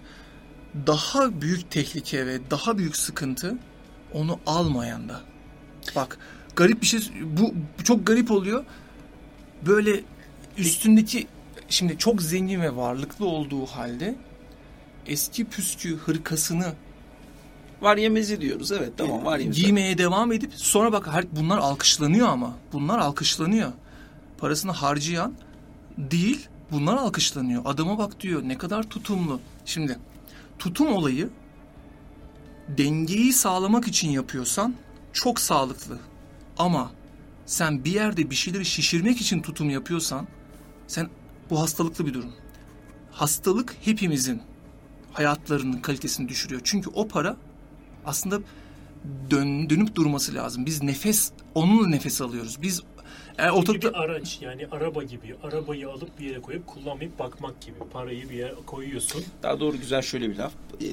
Daha 0.87 1.41
büyük 1.41 1.71
tehlike 1.71 2.25
ve 2.25 2.51
daha 2.51 2.77
büyük 2.77 2.97
sıkıntı 2.97 3.57
onu 4.13 4.39
almayanda. 4.45 5.21
Bak 5.95 6.17
garip 6.55 6.81
bir 6.81 6.87
şey 6.87 6.99
bu, 7.23 7.53
çok 7.83 8.07
garip 8.07 8.31
oluyor. 8.31 8.65
Böyle 9.65 10.01
üstündeki 10.57 11.27
şimdi 11.69 11.97
çok 11.97 12.21
zengin 12.21 12.61
ve 12.61 12.75
varlıklı 12.75 13.25
olduğu 13.25 13.65
halde 13.65 14.15
eski 15.07 15.45
püskü 15.45 15.97
hırkasını 15.97 16.73
Var 17.81 17.97
yemezi 17.97 18.41
diyoruz. 18.41 18.71
Evet 18.71 18.91
tamam 18.97 19.25
var 19.25 19.39
yemezi. 19.39 19.61
giymeye 19.61 19.97
devam 19.97 20.31
edip 20.31 20.53
sonra 20.55 20.93
bak 20.93 21.09
bunlar 21.31 21.57
alkışlanıyor 21.57 22.27
ama. 22.27 22.57
Bunlar 22.73 22.99
alkışlanıyor. 22.99 23.71
Parasını 24.37 24.71
harcayan 24.71 25.33
değil 25.97 26.47
bunlar 26.71 26.97
alkışlanıyor. 26.97 27.61
Adama 27.65 27.97
bak 27.97 28.19
diyor 28.19 28.41
ne 28.43 28.57
kadar 28.57 28.83
tutumlu. 28.83 29.39
Şimdi 29.65 29.97
tutum 30.61 30.93
olayı 30.93 31.29
dengeyi 32.77 33.33
sağlamak 33.33 33.87
için 33.87 34.09
yapıyorsan 34.09 34.75
çok 35.13 35.39
sağlıklı. 35.39 35.99
Ama 36.57 36.91
sen 37.45 37.85
bir 37.85 37.91
yerde 37.91 38.29
bir 38.29 38.35
şeyleri 38.35 38.65
şişirmek 38.65 39.21
için 39.21 39.41
tutum 39.41 39.69
yapıyorsan 39.69 40.27
sen 40.87 41.09
bu 41.49 41.61
hastalıklı 41.61 42.05
bir 42.05 42.13
durum. 42.13 42.33
Hastalık 43.11 43.75
hepimizin 43.81 44.41
hayatlarının 45.13 45.77
kalitesini 45.77 46.29
düşürüyor. 46.29 46.61
Çünkü 46.63 46.89
o 46.89 47.07
para 47.07 47.37
aslında 48.05 48.39
dön, 49.29 49.69
dönüp 49.69 49.95
durması 49.95 50.33
lazım. 50.33 50.65
Biz 50.65 50.83
nefes, 50.83 51.31
onunla 51.55 51.87
nefes 51.87 52.21
alıyoruz. 52.21 52.61
Biz 52.61 52.81
Peki 53.37 53.51
ortalıkta... 53.51 53.89
bir 53.89 53.95
araç 53.97 54.39
yani 54.41 54.67
araba 54.71 55.03
gibi 55.03 55.35
arabayı 55.43 55.89
alıp 55.89 56.19
bir 56.19 56.25
yere 56.25 56.41
koyup 56.41 56.67
kullanmayıp 56.67 57.19
bakmak 57.19 57.61
gibi 57.61 57.75
parayı 57.93 58.29
bir 58.29 58.35
yere 58.35 58.53
koyuyorsun. 58.65 59.23
Daha 59.43 59.59
doğru 59.59 59.77
güzel 59.77 60.01
şöyle 60.01 60.29
bir 60.29 60.35
laf. 60.35 60.51
Ee, 60.81 60.85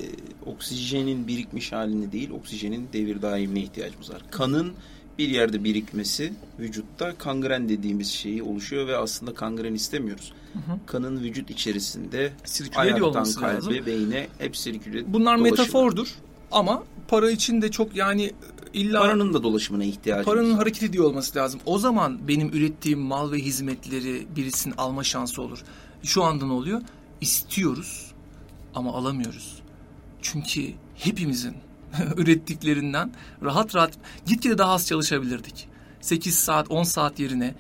oksijenin 0.47 1.27
birikmiş 1.27 1.73
halini 1.73 2.13
değil, 2.13 2.31
oksijenin 2.31 2.89
devir 2.93 3.23
daimine 3.23 3.61
ihtiyacımız 3.61 4.11
var. 4.11 4.23
Kanın 4.31 4.73
bir 5.19 5.29
yerde 5.29 5.65
birikmesi 5.65 6.33
vücutta 6.59 7.15
kangren 7.19 7.69
dediğimiz 7.69 8.09
şeyi 8.11 8.43
oluşuyor 8.43 8.87
ve 8.87 8.97
aslında 8.97 9.35
kangren 9.35 9.75
istemiyoruz. 9.75 10.33
hı. 10.55 10.79
Kanın 10.87 11.21
vücut 11.23 11.51
içerisinde 11.51 12.33
Sirküle 12.45 12.79
ayaktan 12.81 13.25
kalbe, 13.25 13.55
lazım. 13.55 13.75
beyne 13.87 14.27
hep 14.39 14.57
sirküle 14.57 15.13
Bunlar 15.13 15.39
dolaşımı. 15.39 15.57
metafordur 15.59 16.15
ama 16.53 16.83
para 17.09 17.31
için 17.31 17.63
de 17.63 17.71
çok 17.71 17.97
yani 17.97 18.33
illa 18.73 19.01
Paranın 19.01 19.35
da 19.35 19.43
dolaşımına 19.43 19.85
ihtiyacımız 19.85 20.27
paranın 20.27 20.51
var. 20.51 20.59
hareket 20.59 20.83
ediyor 20.83 21.05
olması 21.05 21.39
lazım. 21.39 21.61
O 21.67 21.79
zaman 21.79 22.29
benim 22.29 22.49
ürettiğim 22.49 23.01
mal 23.01 23.33
ve 23.33 23.39
hizmetleri 23.39 24.27
birisinin 24.37 24.75
alma 24.79 25.05
şansı 25.05 25.43
olur. 25.43 25.59
Şu 26.03 26.25
anda 26.25 26.47
ne 26.47 26.53
oluyor? 26.53 26.81
İstiyoruz 27.21 28.13
ama 28.75 28.93
alamıyoruz. 28.95 29.63
Çünkü 30.23 30.73
hepimizin 30.95 31.55
ürettiklerinden 32.17 33.13
rahat 33.43 33.75
rahat 33.75 33.93
gitgide 34.27 34.59
daha 34.59 34.73
az 34.73 34.87
çalışabilirdik. 34.87 35.69
8 36.01 36.35
saat 36.35 36.71
10 36.71 36.83
saat 36.83 37.21
yerine 37.21 37.55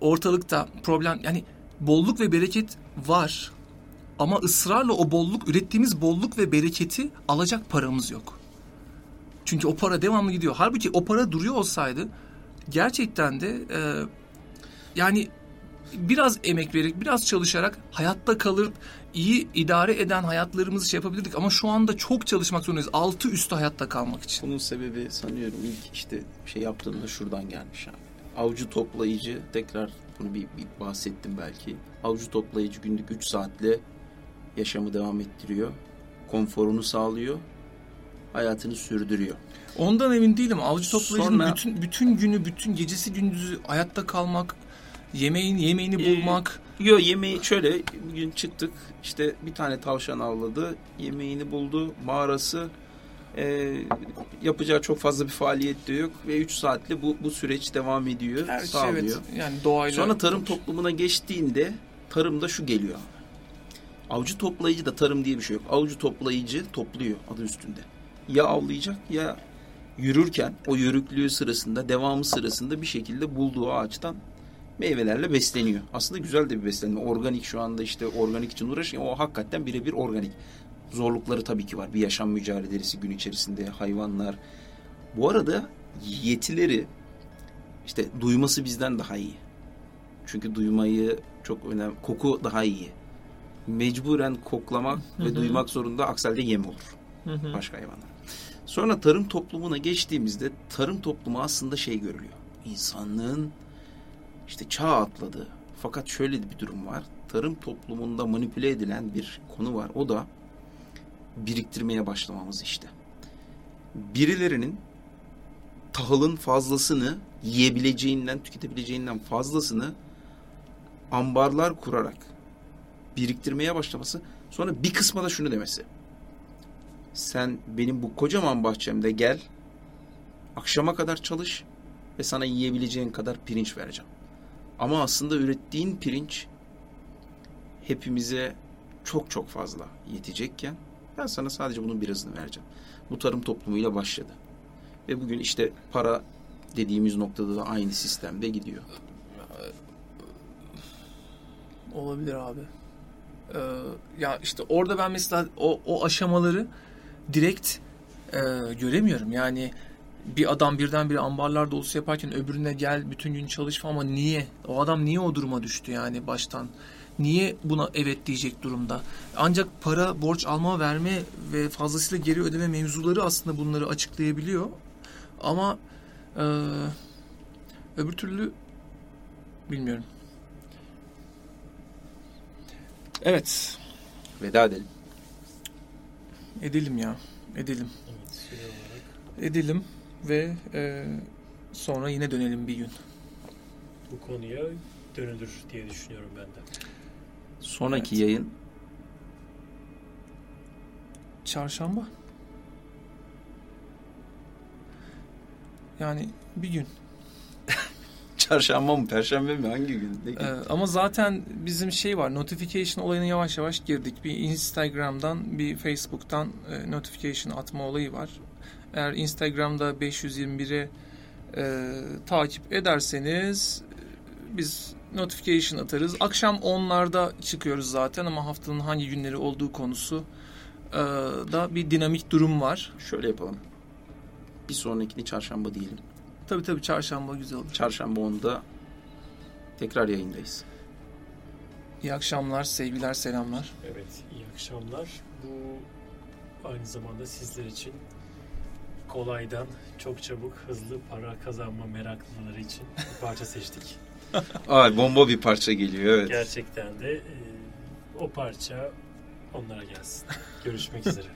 ortalıkta 0.00 0.68
problem 0.82 1.20
yani 1.22 1.44
bolluk 1.80 2.20
ve 2.20 2.32
bereket 2.32 2.76
var 3.06 3.52
ama 4.18 4.36
ısrarla 4.36 4.92
o 4.92 5.10
bolluk 5.10 5.48
ürettiğimiz 5.48 6.00
bolluk 6.00 6.38
ve 6.38 6.52
bereketi 6.52 7.08
alacak 7.28 7.70
paramız 7.70 8.10
yok. 8.10 8.37
Çünkü 9.48 9.66
o 9.66 9.76
para 9.76 10.02
devamlı 10.02 10.32
gidiyor. 10.32 10.54
Halbuki 10.58 10.90
o 10.90 11.04
para 11.04 11.32
duruyor 11.32 11.54
olsaydı 11.54 12.08
gerçekten 12.68 13.40
de 13.40 13.48
e, 13.70 13.78
yani 14.96 15.28
biraz 15.92 16.38
emek 16.44 16.74
vererek, 16.74 17.00
biraz 17.00 17.26
çalışarak 17.26 17.78
hayatta 17.90 18.38
kalıp 18.38 18.72
iyi 19.14 19.48
idare 19.54 20.00
eden 20.00 20.22
hayatlarımızı 20.22 20.88
şey 20.88 20.98
yapabilirdik. 20.98 21.36
Ama 21.36 21.50
şu 21.50 21.68
anda 21.68 21.96
çok 21.96 22.26
çalışmak 22.26 22.64
zorundayız. 22.64 22.90
Altı 22.92 23.28
üstü 23.28 23.54
hayatta 23.54 23.88
kalmak 23.88 24.22
için. 24.22 24.48
Bunun 24.48 24.58
sebebi 24.58 25.06
sanıyorum 25.10 25.58
ilk 25.64 25.94
işte 25.94 26.22
şey 26.46 26.62
yaptığında 26.62 27.06
şuradan 27.06 27.48
gelmiş 27.48 27.88
abi. 27.88 27.96
Avcı 28.36 28.70
toplayıcı 28.70 29.40
tekrar 29.52 29.90
bunu 30.18 30.34
bir, 30.34 30.40
bir 30.42 30.80
bahsettim 30.80 31.36
belki. 31.38 31.76
Avcı 32.04 32.30
toplayıcı 32.30 32.80
günlük 32.80 33.10
3 33.10 33.24
saatle 33.24 33.80
yaşamı 34.56 34.94
devam 34.94 35.20
ettiriyor. 35.20 35.72
Konforunu 36.30 36.82
sağlıyor. 36.82 37.38
Hayatını 38.32 38.74
sürdürüyor. 38.76 39.36
Ondan 39.78 40.12
emin 40.16 40.36
değilim. 40.36 40.60
Avcı 40.62 40.90
toplayıcının 40.90 41.38
Sonra- 41.38 41.52
bütün 41.56 41.82
bütün 41.82 42.16
günü, 42.16 42.44
bütün 42.44 42.74
gecesi 42.76 43.12
gündüzü 43.12 43.58
hayatta 43.66 44.06
kalmak, 44.06 44.56
yemeğin 45.14 45.56
yemeğini 45.56 46.02
Ee, 46.02 46.06
bulmak. 46.16 46.60
Yo 46.80 46.98
yemeği 46.98 47.44
şöyle 47.44 47.82
bugün 48.10 48.30
çıktık 48.30 48.72
işte 49.02 49.34
bir 49.46 49.54
tane 49.54 49.80
tavşan 49.80 50.18
avladı 50.18 50.76
yemeğini 50.98 51.50
buldu 51.52 51.94
mağarası 52.04 52.68
e, 53.36 53.74
yapacağı 54.42 54.82
çok 54.82 54.98
fazla 54.98 55.24
bir 55.24 55.30
faaliyet 55.30 55.88
de 55.88 55.92
yok 55.92 56.10
ve 56.26 56.38
3 56.38 56.52
saatle 56.52 57.02
bu, 57.02 57.16
bu 57.22 57.30
süreç 57.30 57.74
devam 57.74 58.08
ediyor 58.08 58.48
Her 58.48 58.58
şey 58.58 58.68
sağlıyor. 58.68 59.02
evet. 59.02 59.16
Yani 59.38 59.54
doğayla. 59.64 59.96
Sonra 59.96 60.18
tarım 60.18 60.44
toplumuna 60.44 60.90
geçtiğinde 60.90 61.72
tarımda 62.10 62.48
şu 62.48 62.66
geliyor. 62.66 62.98
Avcı 64.10 64.38
toplayıcı 64.38 64.86
da 64.86 64.94
tarım 64.94 65.24
diye 65.24 65.36
bir 65.38 65.42
şey 65.42 65.54
yok. 65.56 65.64
Avcı 65.70 65.98
toplayıcı 65.98 66.64
topluyor 66.72 67.16
adı 67.34 67.42
üstünde. 67.42 67.80
Ya 68.28 68.44
avlayacak 68.44 68.96
ya 69.10 69.36
yürürken 69.98 70.54
o 70.66 70.74
yörüklüğü 70.74 71.30
sırasında 71.30 71.88
devamı 71.88 72.24
sırasında 72.24 72.80
bir 72.82 72.86
şekilde 72.86 73.36
bulduğu 73.36 73.72
ağaçtan 73.72 74.16
meyvelerle 74.78 75.32
besleniyor. 75.32 75.80
Aslında 75.92 76.20
güzel 76.20 76.50
de 76.50 76.60
bir 76.60 76.64
beslenme. 76.64 77.00
Organik 77.00 77.44
şu 77.44 77.60
anda 77.60 77.82
işte 77.82 78.06
organik 78.06 78.52
için 78.52 78.68
uğraşıyor. 78.68 79.02
O 79.06 79.18
hakikaten 79.18 79.66
birebir 79.66 79.92
organik. 79.92 80.32
zorlukları 80.92 81.44
tabii 81.44 81.66
ki 81.66 81.78
var. 81.78 81.94
Bir 81.94 82.00
yaşam 82.00 82.30
mücadelesi 82.30 83.00
gün 83.00 83.10
içerisinde 83.10 83.66
hayvanlar. 83.66 84.38
Bu 85.16 85.30
arada 85.30 85.68
yetileri 86.22 86.86
işte 87.86 88.04
duyması 88.20 88.64
bizden 88.64 88.98
daha 88.98 89.16
iyi. 89.16 89.34
Çünkü 90.26 90.54
duymayı 90.54 91.18
çok 91.42 91.64
önemli. 91.64 91.94
Koku 92.02 92.40
daha 92.44 92.64
iyi. 92.64 92.88
Mecburen 93.66 94.34
koklamak 94.34 94.98
Hı 95.16 95.24
ve 95.24 95.34
duymak 95.34 95.70
zorunda 95.70 96.06
akselde 96.06 96.42
yem 96.42 96.66
olur 96.66 96.96
Hı 97.24 97.34
hı. 97.34 97.52
başka 97.52 97.76
hayvanlar. 97.76 98.08
Sonra 98.68 99.00
tarım 99.00 99.28
toplumuna 99.28 99.76
geçtiğimizde 99.76 100.50
tarım 100.68 101.00
toplumu 101.00 101.40
aslında 101.40 101.76
şey 101.76 102.00
görülüyor. 102.00 102.32
İnsanlığın 102.64 103.50
işte 104.48 104.68
çağ 104.68 104.96
atladığı. 104.96 105.48
Fakat 105.82 106.08
şöyle 106.08 106.50
bir 106.50 106.58
durum 106.58 106.86
var. 106.86 107.02
Tarım 107.28 107.54
toplumunda 107.54 108.26
manipüle 108.26 108.70
edilen 108.70 109.14
bir 109.14 109.40
konu 109.56 109.74
var. 109.74 109.90
O 109.94 110.08
da 110.08 110.26
biriktirmeye 111.36 112.06
başlamamız 112.06 112.62
işte. 112.62 112.88
Birilerinin 113.94 114.76
tahılın 115.92 116.36
fazlasını 116.36 117.18
yiyebileceğinden, 117.42 118.42
tüketebileceğinden 118.42 119.18
fazlasını 119.18 119.92
ambarlar 121.12 121.80
kurarak 121.80 122.16
biriktirmeye 123.16 123.74
başlaması. 123.74 124.22
Sonra 124.50 124.82
bir 124.82 124.92
kısma 124.92 125.24
da 125.24 125.28
şunu 125.28 125.50
demesi. 125.50 125.84
Sen 127.18 127.58
benim 127.68 128.02
bu 128.02 128.16
kocaman 128.16 128.64
bahçemde 128.64 129.10
gel, 129.10 129.40
akşama 130.56 130.94
kadar 130.94 131.16
çalış 131.16 131.64
ve 132.18 132.22
sana 132.22 132.44
yiyebileceğin 132.44 133.10
kadar 133.10 133.36
pirinç 133.46 133.76
vereceğim. 133.76 134.10
Ama 134.78 135.02
aslında 135.02 135.36
ürettiğin 135.36 135.96
pirinç 135.96 136.46
hepimize 137.84 138.54
çok 139.04 139.30
çok 139.30 139.48
fazla 139.48 139.86
yetecekken 140.12 140.74
ben 141.18 141.26
sana 141.26 141.50
sadece 141.50 141.84
bunun 141.84 142.00
birazını 142.00 142.36
vereceğim. 142.36 142.68
Bu 143.10 143.18
tarım 143.18 143.42
toplumuyla 143.42 143.94
başladı. 143.94 144.32
Ve 145.08 145.20
bugün 145.20 145.38
işte 145.38 145.72
para 145.92 146.22
dediğimiz 146.76 147.16
noktada 147.16 147.56
da 147.56 147.66
aynı 147.66 147.92
sistemde 147.92 148.48
gidiyor. 148.48 148.82
Olabilir 151.94 152.34
abi. 152.34 152.60
Ee, 153.54 153.58
ya 154.18 154.38
işte 154.42 154.62
orada 154.68 154.98
ben 154.98 155.12
mesela 155.12 155.46
o, 155.56 155.80
o 155.86 156.04
aşamaları 156.04 156.66
direkt 157.32 157.78
e, 158.32 158.38
göremiyorum. 158.80 159.32
Yani 159.32 159.72
bir 160.36 160.52
adam 160.52 160.78
birdenbire 160.78 161.18
ambarlar 161.18 161.70
dolusu 161.70 161.98
yaparken 161.98 162.34
öbürüne 162.34 162.72
gel 162.72 163.10
bütün 163.10 163.34
gün 163.34 163.46
çalış 163.46 163.84
ama 163.84 164.04
niye? 164.04 164.46
O 164.68 164.80
adam 164.80 165.04
niye 165.04 165.20
o 165.20 165.34
duruma 165.34 165.62
düştü 165.62 165.92
yani 165.92 166.26
baştan? 166.26 166.68
Niye 167.18 167.56
buna 167.64 167.90
evet 167.94 168.26
diyecek 168.26 168.62
durumda? 168.62 169.00
Ancak 169.36 169.68
para, 169.80 170.22
borç 170.22 170.46
alma, 170.46 170.78
verme 170.78 171.22
ve 171.52 171.68
fazlasıyla 171.68 172.24
geri 172.24 172.42
ödeme 172.42 172.68
mevzuları 172.68 173.22
aslında 173.22 173.58
bunları 173.58 173.86
açıklayabiliyor. 173.86 174.66
Ama 175.40 175.78
e, 176.36 176.42
öbür 177.96 178.12
türlü 178.12 178.52
bilmiyorum. 179.70 180.04
Evet, 183.22 183.78
Veda 184.42 184.64
edelim. 184.64 184.86
Edelim 186.62 186.98
ya, 186.98 187.16
edelim. 187.56 187.88
Evet, 188.08 188.30
süre 188.34 188.60
olarak. 188.60 189.50
Edelim 189.50 189.84
ve 190.28 190.54
e, 190.74 191.06
sonra 191.72 192.10
yine 192.10 192.30
dönelim 192.30 192.66
bir 192.66 192.76
gün. 192.76 192.88
Bu 194.12 194.20
konuya 194.20 194.62
dönülür 195.16 195.50
diye 195.72 195.90
düşünüyorum 195.90 196.30
ben 196.36 196.44
de. 196.44 196.66
Sonraki 197.60 198.16
Evet. 198.16 198.22
yayın 198.28 198.50
Çarşamba. 201.44 202.08
Yani 206.00 206.28
bir 206.56 206.68
gün. 206.68 206.86
Çarşamba 208.48 208.96
mı, 208.96 209.06
perşembe 209.06 209.56
mi, 209.56 209.68
hangi 209.68 209.86
gün? 209.86 210.20
Ne 210.24 210.30
gün? 210.30 210.40
Ee, 210.40 210.54
ama 210.68 210.86
zaten 210.86 211.42
bizim 211.48 211.92
şey 211.92 212.18
var, 212.18 212.34
notification 212.34 213.04
olayına 213.04 213.24
yavaş 213.24 213.58
yavaş 213.58 213.84
girdik. 213.84 214.24
Bir 214.24 214.38
Instagram'dan, 214.38 215.58
bir 215.58 215.76
Facebook'tan 215.76 216.48
e, 216.70 216.90
notification 216.90 217.56
atma 217.56 217.84
olayı 217.84 218.12
var. 218.12 218.30
Eğer 218.94 219.12
Instagram'da 219.12 219.90
521'e 219.90 220.88
e, 221.56 221.92
takip 222.26 222.72
ederseniz 222.72 223.82
e, 223.92 224.56
biz 224.56 224.92
notification 225.14 225.80
atarız. 225.80 226.16
Akşam 226.20 226.56
10'larda 226.56 227.40
çıkıyoruz 227.40 227.90
zaten 227.90 228.26
ama 228.26 228.46
haftanın 228.46 228.80
hangi 228.80 229.08
günleri 229.10 229.36
olduğu 229.36 229.72
konusu 229.72 230.24
e, 230.92 230.96
da 231.52 231.74
bir 231.74 231.90
dinamik 231.90 232.30
durum 232.30 232.60
var. 232.60 232.92
Şöyle 233.10 233.28
yapalım. 233.28 233.56
Bir 234.68 234.74
sonrakini 234.74 235.24
çarşamba 235.24 235.74
diyelim. 235.74 235.98
Tabii 236.48 236.62
tabii 236.62 236.82
çarşamba 236.82 237.34
güzel 237.36 237.58
olur. 237.58 237.72
Çarşamba 237.72 238.20
10'da 238.20 238.62
tekrar 239.78 240.08
yayındayız. 240.08 240.64
İyi 242.02 242.14
akşamlar, 242.14 242.64
sevgiler, 242.64 243.14
selamlar. 243.14 243.72
Evet, 243.92 244.24
iyi 244.36 244.44
akşamlar. 244.54 245.08
Bu 245.42 245.48
aynı 246.68 246.86
zamanda 246.86 247.26
sizler 247.26 247.64
için 247.64 247.92
kolaydan 249.08 249.66
çok 249.98 250.22
çabuk 250.22 250.52
hızlı 250.66 250.98
para 251.10 251.34
kazanma 251.44 251.86
meraklıları 251.86 252.60
için 252.60 252.82
bir 252.98 253.20
parça 253.26 253.44
seçtik. 253.44 253.96
Ay 254.68 254.96
bomba 254.96 255.28
bir 255.28 255.40
parça 255.40 255.72
geliyor 255.72 256.18
evet. 256.18 256.28
Gerçekten 256.28 257.00
de 257.00 257.12
e, 257.12 257.22
o 258.18 258.30
parça 258.30 258.90
onlara 259.54 259.84
gelsin. 259.84 260.26
Görüşmek 260.64 261.06
üzere. 261.06 261.28